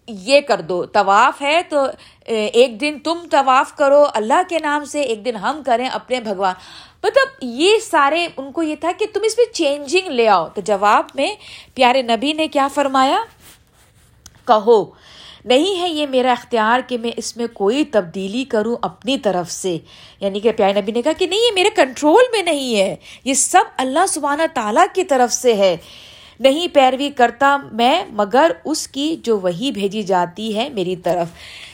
یہ 0.06 0.40
کر 0.40 0.60
دو، 0.60 0.84
طواف 0.84 1.42
ہے 1.42 1.60
تو 1.68 1.86
ایک 2.26 2.80
دن 2.80 2.98
تم 3.04 3.18
طواف 3.30 3.76
کرو، 3.76 4.04
اللہ 4.14 4.42
کے 4.48 4.58
نام 4.58 4.84
سے 4.84 5.00
ایک 5.00 5.24
دن 5.24 5.36
ہم 5.36 5.62
کریں 5.66 5.88
اپنے 5.88 6.20
بھگوان۔ 6.20 6.54
مطلب 7.02 7.28
یہ 7.42 7.78
سارے، 7.78 8.28
ان 8.36 8.52
کو 8.52 8.62
یہ 8.62 8.76
تھا 8.80 8.90
کہ 8.98 9.06
تم 9.12 9.20
اس 9.24 9.38
میں 9.38 9.54
چینجنگ 9.54 10.08
لے 10.08 10.28
آؤ۔ 10.28 10.48
تو 10.54 10.60
جواب 10.60 11.04
میں، 11.14 11.34
پیارے 11.74 12.02
نبی 12.02 12.32
نے 12.32 12.48
کیا 12.48 12.68
فرمایا؟ 12.74 13.18
کہو، 14.46 14.84
نہیں 15.44 15.82
ہے 15.82 15.88
یہ 15.88 16.06
میرا 16.06 16.32
اختیار 16.32 16.80
کہ 16.88 16.98
میں 16.98 17.10
اس 17.16 17.36
میں 17.36 17.46
کوئی 17.52 17.84
تبدیلی 17.84 18.44
کروں 18.44 18.76
اپنی 18.82 19.18
طرف 19.18 19.50
سے۔ 19.50 19.78
یعنی 20.20 20.40
کہ 20.40 20.52
پیارے 20.52 20.80
نبی 20.80 20.92
نے 20.92 21.02
کہا 21.02 21.12
کہ 21.12 21.26
نہیں، 21.26 21.40
یہ 21.40 21.54
میرے 21.54 21.70
کنٹرول 21.70 22.22
میں 22.32 22.42
نہیں 22.42 22.76
ہے۔ 22.76 22.96
یہ 23.24 23.34
سب 23.34 23.64
اللہ 23.76 24.06
سبحانہ 24.08 24.42
تعالیٰ 24.54 24.86
کی 24.94 25.04
طرف 25.04 25.32
سے 25.32 25.54
ہے۔ 25.54 25.76
نہیں 26.40 26.68
پیروی 26.68 27.10
کرتا 27.10 27.56
میں، 27.72 28.04
مگر 28.10 28.52
اس 28.64 28.88
کی 28.88 29.16
جو 29.22 29.38
وہی 29.38 29.70
بھیجی 29.70 30.02
جاتی 30.02 30.56
ہے 30.56 30.68
میری 30.68 30.96
طرف۔ 30.96 31.26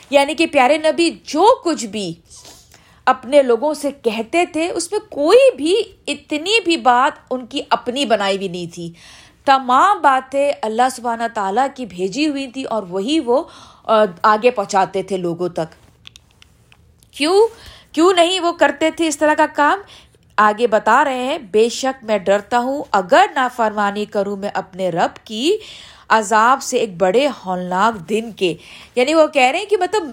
یعنی 0.09 0.33
کہ 0.33 0.45
پیارے 0.45 0.77
نبی، 0.77 1.09
جو 1.23 1.55
کچھ 1.63 1.85
بھی 1.85 2.13
اپنے 3.05 3.43
لوگوں 3.43 3.73
سے 3.73 3.91
کہتے 3.91 4.45
تھے، 4.45 4.69
اس 4.69 4.91
میں 4.91 4.99
کوئی 4.99 5.55
بھی 5.55 5.75
اتنی 6.07 6.61
بھی 6.65 6.77
بات 6.77 7.19
ان 7.31 7.45
کی 7.45 7.61
اپنی 7.69 8.05
بنائی 8.05 8.37
ہوئی 8.37 8.47
نہیں 8.47 8.75
تھی۔ 8.75 8.93
تمام 9.45 10.01
باتیں 10.01 10.51
اللہ 10.61 10.89
سبحانہ 10.91 11.23
تعالیٰ 11.33 11.67
کی 11.75 11.85
بھیجی 11.85 12.27
ہوئی 12.27 12.47
تھی 12.47 12.63
اور 12.63 12.83
وہی 12.83 13.19
وہ 13.19 13.43
آگے 14.23 14.51
پہنچاتے 14.51 15.03
تھے 15.03 15.17
لوگوں 15.17 15.49
تک۔ 15.49 15.75
کیوں؟ 17.11 17.47
کیوں 17.91 18.13
نہیں 18.13 18.39
وہ 18.39 18.51
کرتے 18.51 18.91
تھے 18.91 19.07
اس 19.07 19.17
طرح 19.17 19.33
کا 19.33 19.45
کام؟ 19.55 19.79
آگے 20.41 20.67
بتا 20.67 21.03
رہے 21.03 21.23
ہیں، 21.23 21.37
بے 21.37 21.69
شک 21.69 22.03
میں 22.03 22.17
ڈرتا 22.17 22.59
ہوں۔ 22.59 22.83
اگر 22.91 23.25
نافرمانی 23.35 24.05
کروں 24.05 24.37
میں 24.37 24.49
اپنے 24.53 24.89
رب 24.89 25.25
کی 25.25 25.57
عذاب 26.09 26.63
سے 26.63 26.77
ایک 26.77 26.97
بڑے 26.97 27.27
ہولناک 27.45 28.09
دن 28.09 28.31
کے۔ 28.31 28.53
یعنی 28.95 29.13
وہ 29.13 29.27
کہہ 29.27 29.43
رہے 29.43 29.59
ہیں 29.59 29.65
کہ 29.65 29.77
مطلب 29.77 30.03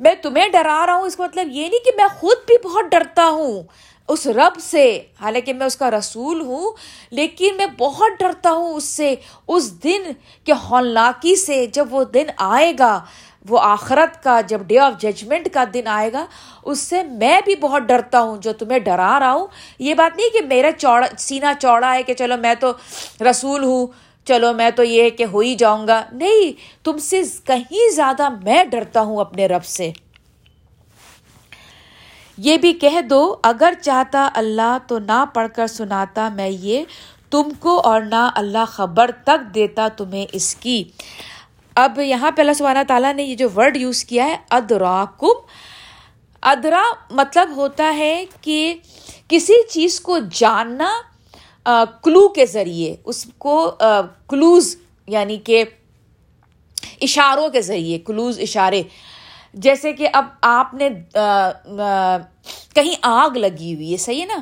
میں 0.00 0.14
تمہیں 0.22 0.48
ڈرا 0.48 0.86
رہا 0.86 0.94
ہوں، 0.94 1.02
اس 1.02 1.16
کا 1.16 1.24
مطلب 1.24 1.48
یہ 1.50 1.68
نہیں 1.68 1.84
کہ 1.84 1.90
میں 1.96 2.06
خود 2.20 2.36
بھی 2.46 2.68
بہت 2.68 2.84
ڈرتا 2.90 3.28
ہوں 3.28 3.62
اس 4.08 4.26
رب 4.26 4.60
سے۔ 4.60 5.00
حالانکہ 5.20 5.52
میں 5.52 5.66
اس 5.66 5.76
کا 5.76 5.90
رسول 5.90 6.40
ہوں، 6.40 6.72
لیکن 7.10 7.56
میں 7.56 7.66
بہت 7.78 8.10
ڈرتا 8.18 8.50
ہوں 8.50 8.74
اس 8.74 8.84
سے، 8.84 9.14
اس 9.48 9.84
دن 9.84 10.02
کے 10.44 10.52
ہولناکی 10.70 11.36
سے 11.36 11.66
جب 11.66 11.86
وہ 11.90 12.04
دن 12.04 12.26
آئے 12.36 12.72
گا۔ 12.78 13.00
وہ 13.48 13.60
آخرت 13.60 14.22
کا 14.22 14.40
جب 14.40 14.60
ڈے 14.66 14.78
آف 14.78 15.02
ججمنٹ 15.02 15.48
کا 15.52 15.64
دن 15.74 15.86
آئے 15.86 16.12
گا، 16.12 16.26
اس 16.62 16.78
سے 16.78 17.02
میں 17.02 17.40
بھی 17.44 17.56
بہت 17.56 17.82
ڈرتا 17.82 18.20
ہوں، 18.20 18.36
جو 18.36 18.52
تمہیں 18.52 18.78
ڈرا 18.78 19.20
رہا 19.20 19.32
ہوں۔ 19.32 19.46
یہ 19.78 19.94
بات 19.94 20.16
نہیں 20.16 20.28
کہ 20.30 20.40
میرا 20.40 20.72
چوڑا، 20.72 21.06
سینہ 21.18 21.46
چوڑا 21.60 21.94
ہے 21.94 22.02
کہ 22.02 22.14
چلو 22.14 22.36
میں 22.36 22.54
تو 22.54 22.72
رسول 23.30 23.64
ہوں، 23.64 23.86
چلو 24.24 24.52
میں 24.52 24.70
تو 24.70 24.82
یہ 24.82 25.10
کہ 25.10 25.24
ہو 25.24 25.38
ہی 25.38 25.54
جاؤں 25.54 25.88
گا۔ 25.88 26.04
نہیں، 26.12 26.52
تم 26.84 26.98
سے 26.98 27.22
کہیں 27.44 27.90
زیادہ 27.90 28.28
میں 28.28 28.64
ڈرتا 28.64 29.00
ہوں 29.00 29.16
اپنے 29.16 29.46
رب 29.46 29.64
سے۔ 29.64 29.92
یہ 32.38 32.58
بھی 32.58 32.72
کہہ 32.72 33.00
دو، 33.00 33.36
اگر 33.42 33.74
چاہتا 33.82 34.28
اللہ 34.34 34.78
تو 34.86 34.98
نہ 34.98 35.24
پڑھ 35.34 35.48
کر 35.54 35.66
سناتا 35.66 36.28
میں 36.28 36.48
یہ، 36.48 36.84
تم 37.30 37.42
کو 37.60 37.80
اور 37.84 38.00
نہ 38.00 38.30
اللہ 38.34 38.64
خبر 38.68 39.10
تک 39.24 39.54
دیتا 39.54 39.88
تمہیں 39.88 40.26
اس 40.32 40.54
کی۔ 40.54 40.84
اب 41.76 41.98
یہاں 41.98 42.30
پہ 42.30 42.40
اللہ 42.42 42.52
سبحانہ 42.52 42.82
تعالیٰ 42.88 43.12
نے 43.14 43.22
یہ 43.22 43.34
جو 43.36 43.48
ورڈ 43.56 43.76
یوز 43.76 44.04
کیا 44.04 44.24
ہے 44.24 44.36
ادرا 44.50 45.04
کم 45.18 45.46
ادرا 46.42 46.82
مطلب 47.10 47.56
ہوتا 47.56 47.92
ہے 47.96 48.24
کہ 48.40 48.74
کسی 49.28 49.54
چیز 49.70 50.00
کو 50.00 50.18
جاننا 50.32 50.90
کلو 52.02 52.28
کے 52.28 52.46
ذریعے، 52.46 52.94
اس 53.04 53.24
کو 53.38 53.70
کلوز 54.28 54.76
یعنی 55.08 55.36
کہ 55.44 55.64
اشاروں 57.02 57.48
کے 57.48 57.60
ذریعے 57.62 57.98
کلوز 57.98 58.38
اشارے۔ 58.40 58.82
جیسے 59.54 59.92
کہ 59.92 60.08
اب 60.12 60.24
آپ 60.42 60.74
نے 60.74 60.88
کہیں 62.74 62.94
آگ 63.02 63.36
لگی 63.36 63.74
ہوئی 63.74 63.92
ہے، 63.92 63.96
صحیح 63.96 64.20
ہے 64.20 64.26
نا؟ 64.26 64.40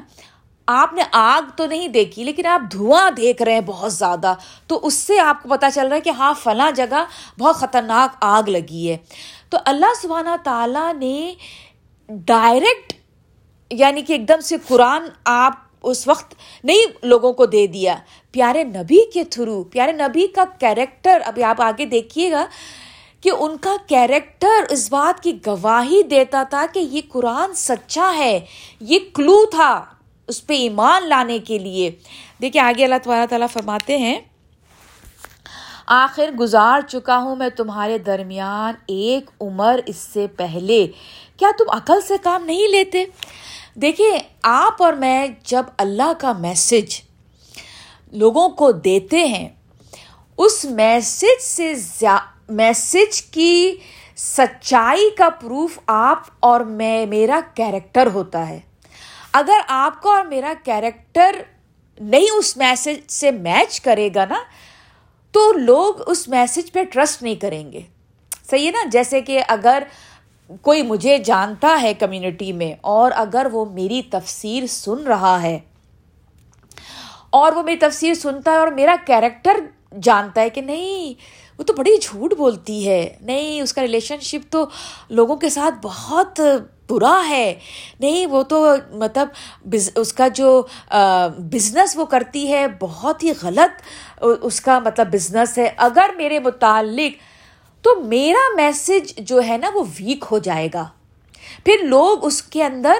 آپ 0.68 0.94
نے 0.94 1.02
آگ 1.12 1.50
تو 1.56 1.66
نہیں 1.66 1.88
دیکھی، 1.88 2.24
لیکن 2.24 2.46
آپ 2.46 2.60
دھواں 2.72 3.10
دیکھ 3.10 3.42
رہے 3.42 3.52
ہیں 3.52 3.60
بہت 3.60 3.92
زیادہ۔ 3.92 4.34
تو 4.66 4.80
اس 4.82 4.94
سے 4.94 5.20
آپ 5.20 5.42
کو 5.42 5.48
پتا 5.48 5.70
چل 5.70 5.88
رہا 5.88 5.96
ہے 5.96 6.00
کہ 6.00 6.10
ہاں 6.10 6.34
فلاں 6.42 6.70
جگہ 6.70 7.04
بہت 7.38 7.56
خطرناک 7.56 8.16
آگ 8.20 8.42
لگی 8.48 8.90
ہے۔ 8.90 8.96
تو 9.50 9.58
اللہ 9.64 9.94
سبحانہ 10.02 10.36
تعالیٰ 10.44 10.94
نے 10.94 11.34
ڈائریکٹ 12.08 12.92
یعنی 13.70 14.02
کہ 14.02 14.12
ایک 14.12 14.28
دم 14.28 14.40
سے 14.40 14.56
قرآن 14.68 15.02
آپ 15.24 15.52
اس 15.82 16.08
وقت 16.08 16.34
نہیں 16.64 16.82
لوگوں 17.02 17.32
کو 17.32 17.46
دے 17.46 17.66
دیا۔ 17.66 17.96
پیارے 18.32 18.64
نبی 18.64 19.10
کے 19.10 19.24
تھرو، 19.24 19.62
پیارے 19.62 19.92
نبی 19.92 20.26
کا 20.26 20.44
کیریکٹر 20.58 21.18
ابھی 21.24 21.44
آپ 21.44 21.62
آگے 21.62 21.84
دیکھیے 21.84 22.30
گا 22.30 22.46
کہ 23.20 23.30
ان 23.38 23.56
کا 23.56 23.76
کیریکٹر 23.86 24.64
اس 24.70 24.92
بات 24.92 25.22
کی 25.22 25.32
گواہی 25.46 26.02
دیتا 26.02 26.42
تھا 26.42 26.66
کہ 26.72 26.78
یہ 26.78 27.00
قرآن 27.08 27.54
سچا 27.54 28.12
ہے، 28.18 28.40
یہ 28.80 28.98
کلو 29.14 29.46
تھا۔ 29.46 29.84
اس 30.28 30.46
پہ 30.46 30.54
ایمان 30.54 31.08
لانے 31.08 31.38
کے 31.38 31.58
لیے۔ 31.58 31.90
دیکھیے 32.42 32.62
آگے 32.62 32.84
اللہ 32.84 32.94
تعالیٰ 33.02 33.26
تعالیٰ 33.26 33.48
فرماتے 33.52 33.98
ہیں، 33.98 34.20
آخر 35.86 36.30
گزار 36.30 36.80
چکا 36.80 37.16
ہوں 37.18 37.36
میں 37.36 37.48
تمہارے 37.48 37.98
درمیان 37.98 38.74
ایک 38.86 39.30
عمر 39.40 39.80
اس 39.86 39.96
سے 39.96 40.26
پہلے۔ 40.36 40.86
کیا 41.36 41.50
تم 41.58 41.70
عقل 41.70 42.00
سے 42.00 42.14
کام 42.22 42.44
نہیں 42.44 42.68
لیتے؟ 42.68 43.04
دیکھیے، 43.74 44.18
آپ 44.42 44.82
اور 44.82 44.92
میں 44.92 45.26
جب 45.42 45.62
اللہ 45.78 46.12
کا 46.18 46.32
میسج 46.32 47.00
لوگوں 48.12 48.48
کو 48.48 48.72
دیتے 48.72 49.24
ہیں، 49.24 49.48
اس 50.38 50.64
میسج 50.64 51.42
سے 51.42 51.74
زیا، 51.74 52.18
میسج 52.48 53.22
کی 53.22 53.76
سچائی 54.16 55.10
کا 55.10 55.28
پروف 55.30 55.78
آپ 55.86 56.22
اور 56.40 56.60
میں، 56.60 57.06
میرا 57.06 57.40
کیریکٹر 57.54 58.08
ہوتا 58.14 58.48
ہے۔ 58.48 58.60
اگر 59.34 59.60
آپ 59.68 60.02
کا 60.02 60.10
اور 60.10 60.24
میرا 60.24 60.52
کیریکٹر 60.64 61.42
نہیں 62.00 62.26
اس 62.34 62.56
میسج 62.56 63.10
سے 63.10 63.30
میچ 63.30 63.80
کرے 63.80 64.08
گا 64.14 64.24
نا، 64.24 64.42
تو 65.34 65.52
لوگ 65.52 66.08
اس 66.10 66.26
میسج 66.28 66.72
پہ 66.72 66.84
ٹرسٹ 66.84 67.22
نہیں 67.22 67.34
کریں 67.34 67.70
گے۔ 67.72 67.80
صحیح 68.50 68.66
ہے 68.66 68.70
نا؟ 68.70 68.88
جیسے 68.92 69.20
کہ 69.20 69.42
اگر 69.48 69.82
کوئی 70.62 70.82
مجھے 70.82 71.16
جانتا 71.18 71.78
ہے 71.82 71.92
کمیونٹی 71.94 72.52
میں 72.52 72.72
اور 72.80 73.12
اگر 73.16 73.46
وہ 73.52 73.64
میری 73.64 74.02
تفسیر 74.10 74.66
سن 74.66 75.06
رہا 75.06 75.40
ہے، 75.42 75.58
اور 77.30 77.52
وہ 77.52 77.62
میری 77.62 77.76
تفسیر 77.76 78.14
سنتا 78.14 78.52
ہے 78.52 78.56
اور 78.56 78.68
میرا 78.72 78.94
کیریکٹر 79.06 79.60
جانتا 80.02 80.40
ہے 80.40 80.50
کہ 80.50 80.60
نہیں، 80.62 81.12
وہ 81.58 81.64
تو 81.64 81.72
بڑی 81.72 81.96
جھوٹ 81.96 82.34
بولتی 82.34 82.88
ہے۔ 82.88 83.08
نہیں، 83.20 83.60
اس 83.60 83.72
کا 83.72 83.82
ریلیشن 83.82 84.20
شپ 84.22 84.50
تو 84.52 84.64
لوگوں 85.10 85.36
کے 85.36 85.48
ساتھ 85.48 85.74
بہت 85.82 86.40
برا 86.90 87.22
ہے۔ 87.28 87.54
نہیں، 88.00 88.26
وہ 88.26 88.42
تو 88.42 88.66
مطلب 88.90 89.28
اس 89.96 90.12
کا 90.12 90.28
جو 90.28 90.62
بزنس 91.38 91.96
وہ 91.96 92.04
کرتی 92.04 92.52
ہے، 92.52 92.66
بہت 92.80 93.22
ہی 93.22 93.32
غلط 93.42 93.82
اس 94.42 94.60
کا 94.60 94.78
مطلب 94.78 95.12
بزنس 95.12 95.58
ہے۔ 95.58 95.70
اگر 95.76 96.10
میرے 96.16 96.38
متعلق، 96.38 97.12
تو 97.82 98.00
میرا 98.00 98.54
میسج 98.56 99.18
جو 99.18 99.40
ہے 99.48 99.56
نا، 99.56 99.70
وہ 99.74 99.84
ویک 100.00 100.24
ہو 100.30 100.38
جائے 100.38 100.68
گا۔ 100.74 100.86
پھر 101.64 101.74
لوگ 101.82 102.24
اس 102.24 102.42
کے 102.42 102.64
اندر 102.64 102.94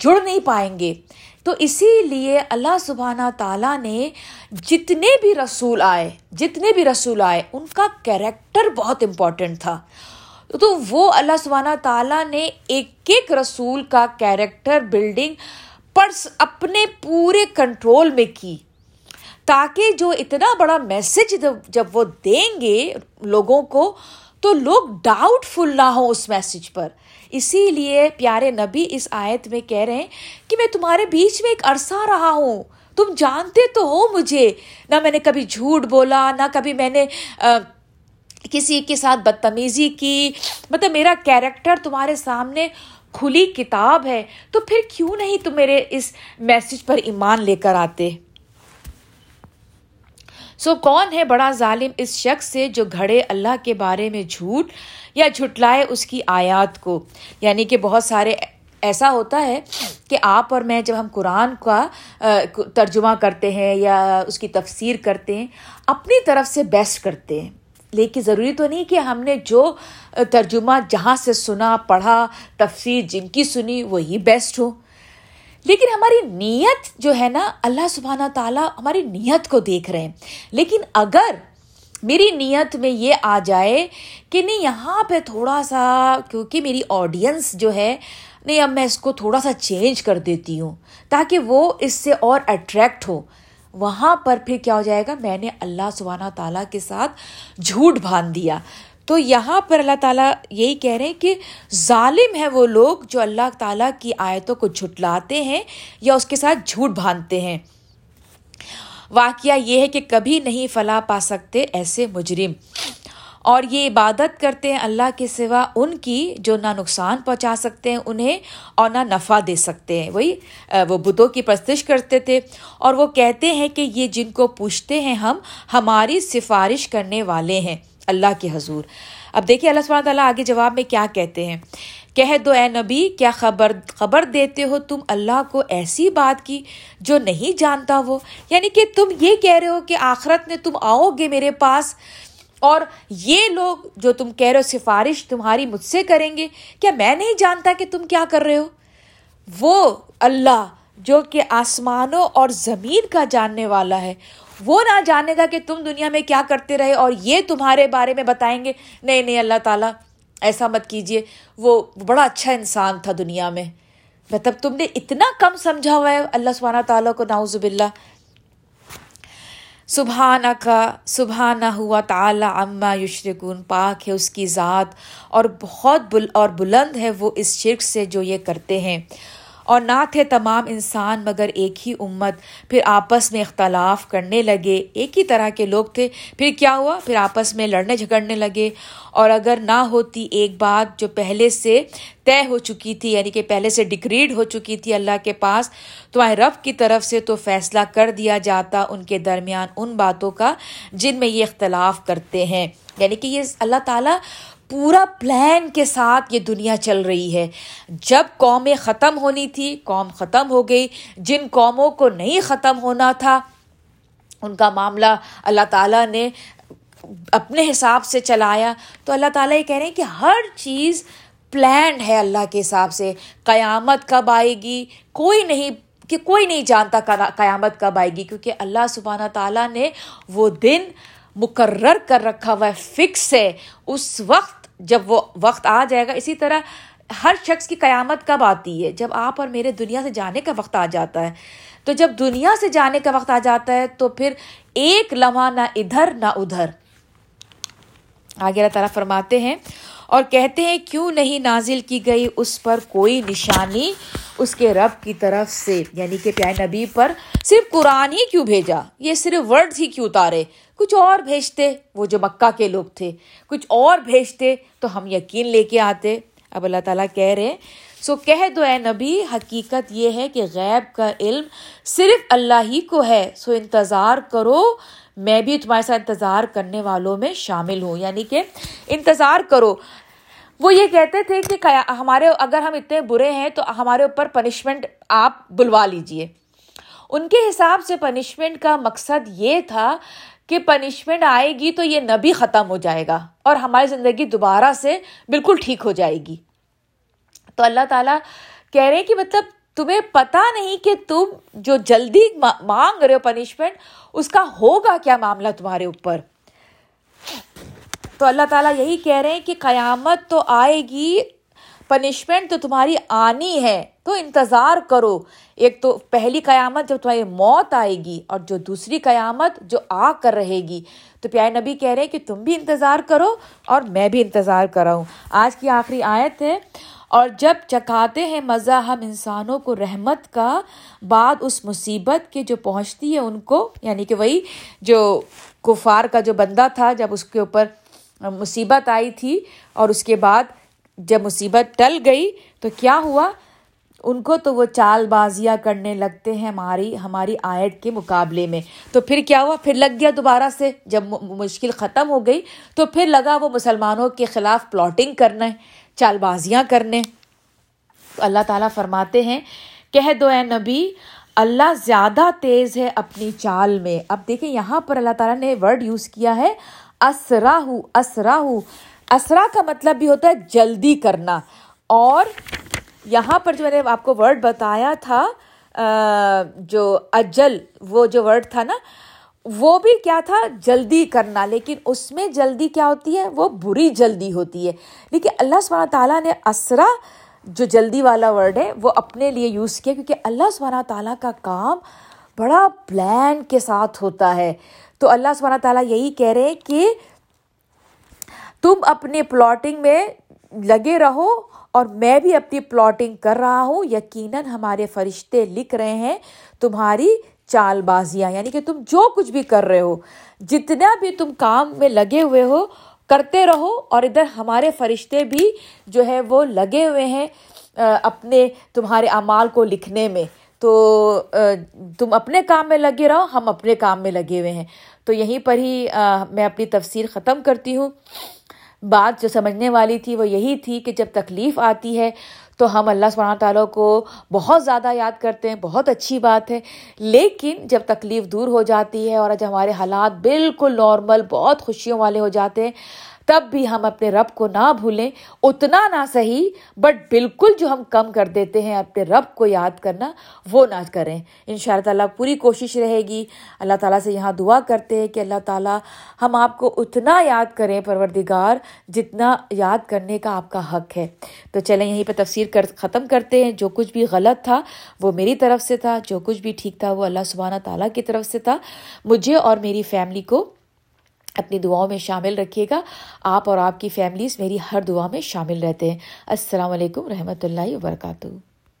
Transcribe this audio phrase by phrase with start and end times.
[0.00, 0.94] جڑ نہیں پائیں گے۔
[1.42, 4.10] تو اسی لیے اللہ سبحانہ تعالیٰ نے
[4.52, 9.80] جتنے بھی رسول آئے، جتنے بھی رسول آئے، ان کا کیریکٹر بہت امپورٹنٹ تھا۔
[10.60, 15.34] تو وہ اللہ سبحانہ تعالیٰ نے ایک ایک رسول کا کیریکٹر بلڈنگ
[15.94, 18.56] پر اپنے پورے کنٹرول میں کی
[19.44, 21.34] تاکہ جو اتنا بڑا میسج
[21.68, 23.96] جب وہ دیں گے لوگوں کو
[24.40, 26.88] تو لوگ ڈاؤٹ فل نہ ہوں اس میسج پر۔
[27.30, 30.06] اسی لیے پیارے نبی اس آیت میں کہہ رہے ہیں
[30.48, 32.62] کہ میں تمہارے بیچ میں ایک عرصہ رہا ہوں۔
[32.96, 34.52] تم جانتے تو ہو مجھے۔
[34.88, 37.06] نہ میں نے کبھی جھوٹ بولا، نہ کبھی میں نے
[38.50, 40.30] کسی کے ساتھ بدتمیزی کی
[40.70, 42.66] مطلب میرا کیریکٹر تمہارے سامنے
[43.12, 47.74] کھلی کتاب ہے، تو پھر کیوں نہیں تم میرے اس میسج پر ایمان لے کر
[47.74, 48.08] آتے؟
[50.58, 54.72] سو کون ہے بڑا ظالم اس شخص سے جو گھڑے اللہ کے بارے میں جھوٹ
[55.14, 57.04] یا جھٹلائے اس کی آیات کو؟
[57.40, 58.34] یعنی کہ بہت سارے
[58.82, 59.60] ایسا ہوتا ہے
[60.10, 61.86] کہ آپ اور میں جب ہم قرآن کا
[62.74, 65.46] ترجمہ کرتے ہیں یا اس کی تفسیر کرتے ہیں،
[65.86, 67.50] اپنی طرف سے بیسٹ کرتے ہیں۔
[67.94, 69.72] لیکن ضروری تو نہیں کہ ہم نے جو
[70.30, 72.26] ترجمہ جہاں سے سنا، پڑھا،
[72.56, 74.70] تفسیر جن کی سنی، وہی بیسٹ ہو۔
[75.64, 80.12] لیکن ہماری نیت جو ہے نا، اللہ سبحانہ تعالیٰ ہماری نیت کو دیکھ رہے ہیں۔
[80.50, 81.34] لیکن اگر
[82.02, 83.88] میری نیت میں یہ آ جائے
[84.30, 87.96] کہ نہیں، یہاں پہ تھوڑا سا، کیونکہ میری آڈینس جو ہے،
[88.46, 90.74] نہیں، اب میں اس کو تھوڑا سا چینج کر دیتی ہوں
[91.08, 93.22] تاکہ وہ اس سے اور اٹریکٹ ہو۔
[93.74, 97.12] وہاں پر پھر کیا ہو جائے گا؟ میں نے اللہ سبحانہ تعالیٰ کے ساتھ
[97.60, 98.58] جھوٹ باندھ دیا۔
[99.06, 101.34] تو یہاں پر اللہ تعالیٰ یہی کہہ رہے ہیں کہ
[101.74, 105.62] ظالم ہے وہ لوگ جو اللہ تعالیٰ کی آیتوں کو جھٹلاتے ہیں
[106.00, 107.58] یا اس کے ساتھ جھوٹ باندھتے ہیں۔
[109.10, 112.52] واقعہ یہ ہے کہ کبھی نہیں فلاح پا سکتے ایسے مجرم۔
[113.44, 117.90] اور یہ عبادت کرتے ہیں اللہ کے سوا ان کی جو نہ نقصان پہنچا سکتے
[117.90, 118.38] ہیں انہیں
[118.74, 120.34] اور نہ نفع دے سکتے ہیں۔ وہی
[120.88, 122.40] وہ بدھوں کی پرستش کرتے تھے۔
[122.78, 125.38] اور وہ کہتے ہیں کہ یہ جن کو پوچھتے ہیں ہم،
[125.72, 127.76] ہماری سفارش کرنے والے ہیں،
[128.06, 128.82] اللہ کے حضور۔
[129.32, 131.56] اب دیکھیے اللہ سبحانہ تعالیٰ آگے جواب میں کیا کہتے ہیں۔
[132.14, 136.62] کہہ دو، اے نبی، کیا خبر خبر دیتے ہو تم اللہ کو ایسی بات کی
[137.00, 138.18] جو نہیں جانتا وہ؟
[138.50, 141.94] یعنی کہ تم یہ کہہ رہے ہو کہ آخرت میں تم آؤ گے میرے پاس۔
[142.64, 146.46] اور یہ لوگ جو تم کہہ رہے ہو سفارش تمہاری مجھ سے کریں گے،
[146.80, 148.68] کیا میں نہیں جانتا کہ تم کیا کر رہے ہو؟
[149.60, 150.64] وہ اللہ
[150.98, 154.14] جو کہ آسمانوں اور زمین کا جاننے والا ہے،
[154.66, 158.14] وہ نہ جانے گا کہ تم دنیا میں کیا کرتے رہے اور یہ تمہارے بارے
[158.14, 158.72] میں بتائیں گے۔
[159.02, 159.90] نہیں نہیں، اللہ تعالیٰ،
[160.40, 161.22] ایسا مت کیجیے
[161.58, 163.64] وہ بڑا اچھا انسان تھا دنیا میں۔
[164.30, 167.88] مطلب تم نے اتنا کم سمجھا ہوا ہے، اللہ سبحانہ تعالیٰ کو ناؤز باللہ۔
[169.86, 174.94] سبحانہ کا سبحانہ ہوا تعالیٰ اما یشرکون، پاک ہے اس کی ذات
[175.28, 178.98] اور بہت بل اور بلند ہے وہ اس شرک سے جو یہ کرتے ہیں۔
[179.64, 182.34] اور نہ تھے تمام انسان مگر ایک ہی امت۔
[182.68, 186.98] پھر آپس میں اختلاف کرنے لگے۔ ایک ہی طرح کے لوگ تھے۔ پھر کیا ہوا؟
[187.04, 188.70] پھر آپس میں لڑنے جھگڑنے لگے۔
[189.10, 191.82] اور اگر نہ ہوتی ایک بات جو پہلے سے
[192.24, 195.70] طے ہو چکی تھی یعنی کہ پہلے سے ڈکریڈ ہو چکی تھی اللہ کے پاس
[196.12, 200.30] تمہارے رب کی طرف سے تو فیصلہ کر دیا جاتا ان کے درمیان ان باتوں
[200.30, 200.54] کا
[200.92, 202.66] جن میں یہ اختلاف کرتے ہیں۔
[202.98, 204.18] یعنی کہ یہ اللہ تعالیٰ
[204.68, 207.48] پورا پلان کے ساتھ یہ دنیا چل رہی ہے۔
[207.88, 213.12] جب قومیں ختم ہونی تھی، قوم ختم ہو گئی۔ جن قوموں کو نہیں ختم ہونا
[213.12, 213.40] تھا،
[214.42, 216.28] ان کا معاملہ اللہ تعالیٰ نے
[217.32, 218.72] اپنے حساب سے چلایا۔
[219.04, 221.04] تو اللہ تعالیٰ یہ کہہ رہے ہیں کہ ہر چیز
[221.50, 223.12] پلانڈ ہے اللہ کے حساب سے۔
[223.44, 225.70] قیامت کب آئے گی؟ کوئی نہیں،
[226.08, 227.00] کہ کوئی نہیں جانتا
[227.36, 229.90] قیامت کب آئے گی، کیونکہ اللہ سبحانہ تعالیٰ نے
[230.28, 230.82] وہ دن
[231.36, 233.52] مقرر کر رکھا ہوا ہے فکس ہے۔
[233.86, 236.60] اس وقت جب وہ وقت آ جائے گا، اسی طرح
[237.24, 240.52] ہر شخص کی قیامت کب آتی ہے؟ جب آپ اور میرے دنیا سے جانے کا
[240.56, 241.32] وقت آ جاتا ہے۔
[241.84, 244.32] تو جب دنیا سے جانے کا وقت آ جاتا ہے، تو پھر
[244.74, 246.70] ایک لمحہ نہ ادھر نہ ادھر۔
[248.40, 249.56] آگے اللہ تعالیٰ فرماتے ہیں،
[250.06, 253.92] اور کہتے ہیں، کیوں نہیں نازل کی گئی اس پر کوئی نشانی
[254.38, 257.12] اس کے رب کی طرف سے؟ یعنی کہ پیارے نبی پر
[257.44, 260.44] صرف قرآن ہی کیوں بھیجا؟ یہ صرف ورڈز ہی کیوں اتارے؟
[260.76, 263.12] کچھ اور بھیجتے، وہ جو مکہ کے لوگ تھے۔
[263.46, 266.18] کچھ اور بھیجتے تو ہم یقین لے کے آتے۔
[266.50, 267.56] اب اللہ تعالیٰ کہہ رہے ہیں،
[268.00, 271.44] سو کہہ دو اے نبی، حقیقت یہ ہے کہ غیب کا علم
[271.84, 274.62] صرف اللہ ہی کو ہے۔ سو انتظار کرو،
[275.16, 278.42] میں بھی تمہارے ساتھ انتظار کرنے والوں میں شامل ہوں۔ یعنی کہ
[278.86, 279.74] انتظار کرو۔
[280.60, 284.86] وہ یہ کہتے تھے کہ ہمارے، اگر ہم اتنے برے ہیں تو ہمارے اوپر پنشمنٹ
[285.08, 286.26] آپ بلوا لیجیے
[287.10, 289.96] ان کے حساب سے پنشمنٹ کا مقصد یہ تھا
[290.46, 294.72] کہ پنشمنٹ آئے گی تو یہ نبی ختم ہو جائے گا اور ہماری زندگی دوبارہ
[294.72, 296.36] سے بالکل ٹھیک ہو جائے گی۔
[297.54, 298.18] تو اللہ تعالیٰ
[298.72, 303.18] کہہ رہے ہیں کہ مطلب تمہیں پتا نہیں کہ تم جو جلدی مانگ رہے ہو
[303.18, 303.72] پنشمنٹ
[304.12, 306.20] اس کا ہوگا کیا معاملہ تمہارے اوپر؟
[308.18, 311.18] تو اللہ تعالیٰ یہی کہہ رہے ہیں کہ قیامت تو آئے گی
[311.88, 315.18] پنشمنٹ تو تمہاری آنی ہے۔ تو انتظار کرو۔
[315.58, 320.10] ایک تو پہلی قیامت جب تمہاری موت آئے گی اور جو دوسری قیامت جو آ
[320.22, 320.82] کر رہے گی۔
[321.22, 323.34] تو پیارے نبی کہہ رہے ہیں کہ تم بھی انتظار کرو
[323.66, 325.04] اور میں بھی انتظار کراؤں
[325.42, 326.58] آج کی آخری آیت ہے،
[327.08, 330.60] اور جب چکھاتے ہیں مزہ ہم انسانوں کو رحمت کا،
[331.08, 334.40] بعد اس مصیبت کے جو پہنچتی ہے ان کو یعنی کہ وہی
[334.82, 335.20] جو
[335.64, 337.64] کفار کا جو بندہ تھا، جب اس کے اوپر
[338.20, 339.38] مصیبت آئی تھی
[339.72, 340.44] اور اس کے بعد
[340.98, 343.30] جب مصیبت ٹل گئی تو کیا ہوا؟
[344.04, 348.60] ان کو تو وہ چال بازیاں کرنے لگتے ہیں ہماری ہماری آیت کے مقابلے میں۔
[348.92, 352.40] تو پھر کیا ہوا؟ پھر لگ گیا دوبارہ سے۔ جب مشکل ختم ہو گئی
[352.76, 355.44] تو پھر لگا وہ مسلمانوں کے خلاف پلاٹنگ کرنا
[355.94, 357.02] چال بازیاں کرنے۔
[358.16, 359.40] تو اللہ تعالیٰ فرماتے ہیں،
[359.92, 360.90] کہہ دو اے نبی،
[361.36, 365.82] اللہ زیادہ تیز ہے اپنی چال میں۔ اب دیکھیں، یہاں پر اللہ تعالیٰ نے ورڈ
[365.82, 366.54] یوز کیا ہے
[367.00, 368.40] اسرا ہوں اسرا
[369.10, 371.40] اسرا کا مطلب بھی ہوتا ہے جلدی کرنا۔
[371.86, 372.24] اور
[373.04, 375.26] یہاں پر جو میں نے آپ کو ورڈ بتایا تھا
[376.56, 378.74] جو اجل، وہ جو ورڈ تھا نا،
[379.44, 383.90] وہ بھی کیا تھا؟ جلدی کرنا۔ لیکن اس میں جلدی کیا ہوتی ہے؟ وہ بری
[383.90, 384.72] جلدی ہوتی ہے۔
[385.10, 386.86] لیکن اللہ سبحانہ تعالیٰ نے اسرا
[387.44, 391.30] جو جلدی والا ورڈ ہے، وہ اپنے لیے یوز کیا، کیونکہ اللہ سبحانہ تعالیٰ کا
[391.42, 391.78] کام
[392.38, 394.52] بڑا پلان کے ساتھ ہوتا ہے۔
[394.98, 396.94] تو اللہ سبحانہ تعالیٰ یہی کہہ رہے ہیں کہ
[398.62, 400.08] تم اپنے پلاٹنگ میں
[400.64, 405.94] لگے رہو اور میں بھی اپنی پلاٹنگ کر رہا ہوں، یقیناً ہمارے فرشتے لکھ رہے
[405.94, 406.16] ہیں،
[406.60, 407.08] تمہاری
[407.48, 409.96] چال بازیاں یعنی کہ تم جو کچھ بھی کر رہے ہو،
[410.40, 412.64] جتنا بھی تم کام میں لگے ہوئے ہو،
[413.10, 415.50] کرتے رہو اور ادھر ہمارے فرشتے بھی
[415.86, 417.26] جو ہے وہ لگے ہوئے ہیں
[417.76, 420.24] اپنے تمہارے اعمال کو لکھنے میں۔
[420.62, 421.22] تو
[421.98, 424.64] تم اپنے کام میں لگے رہو، ہم اپنے کام میں لگے ہوئے ہیں۔
[425.04, 425.86] تو یہیں پر ہی
[426.30, 427.90] میں اپنی تفسیر ختم کرتی ہوں۔
[428.90, 432.10] بات جو سمجھنے والی تھی وہ یہی تھی کہ جب تکلیف آتی ہے
[432.58, 436.60] تو ہم اللہ سبحانہ تعالیٰ کو بہت زیادہ یاد کرتے ہیں، بہت اچھی بات ہے۔
[436.98, 441.98] لیکن جب تکلیف دور ہو جاتی ہے اور جب ہمارے حالات بالکل نارمل بہت خوشیوں
[441.98, 442.70] والے ہو جاتے ہیں
[443.26, 445.10] تب بھی ہم اپنے رب کو نہ بھولیں،
[445.42, 449.70] اتنا نہ صحیح، بٹ بالکل جو ہم کم کر دیتے ہیں، اپنے رب کو یاد
[449.80, 450.12] کرنا،
[450.52, 453.24] وہ نہ کریں۔ ان شاء اللہ تعالیٰ پوری کوشش رہے گی۔
[453.60, 455.78] اللہ تعالیٰ سے یہاں دعا کرتے ہیں کہ اللہ تعالیٰ
[456.22, 458.56] ہم آپ کو اتنا یاد کریں پروردگار،
[458.88, 461.06] جتنا یاد کرنے کا آپ کا حق ہے۔
[461.52, 464.60] تو چلیں یہیں پہ تفسیر کر، ختم کرتے ہیں۔ جو کچھ بھی غلط تھا،
[465.02, 468.02] وہ میری طرف سے تھا۔ جو کچھ بھی ٹھیک تھا، وہ اللہ سبحانہ تعالیٰ کی
[468.02, 468.58] طرف سے تھا۔
[469.04, 470.50] مجھے اور میری فیملی کو
[471.38, 472.80] اپنی دعاؤں میں شامل رکھیے گا۔
[473.24, 477.40] آپ اور آپ کی فیملیز میری ہر دعا میں شامل رہتے ہیں۔ السلام علیکم رحمۃ
[477.42, 478.26] اللہ وبرکاتہ۔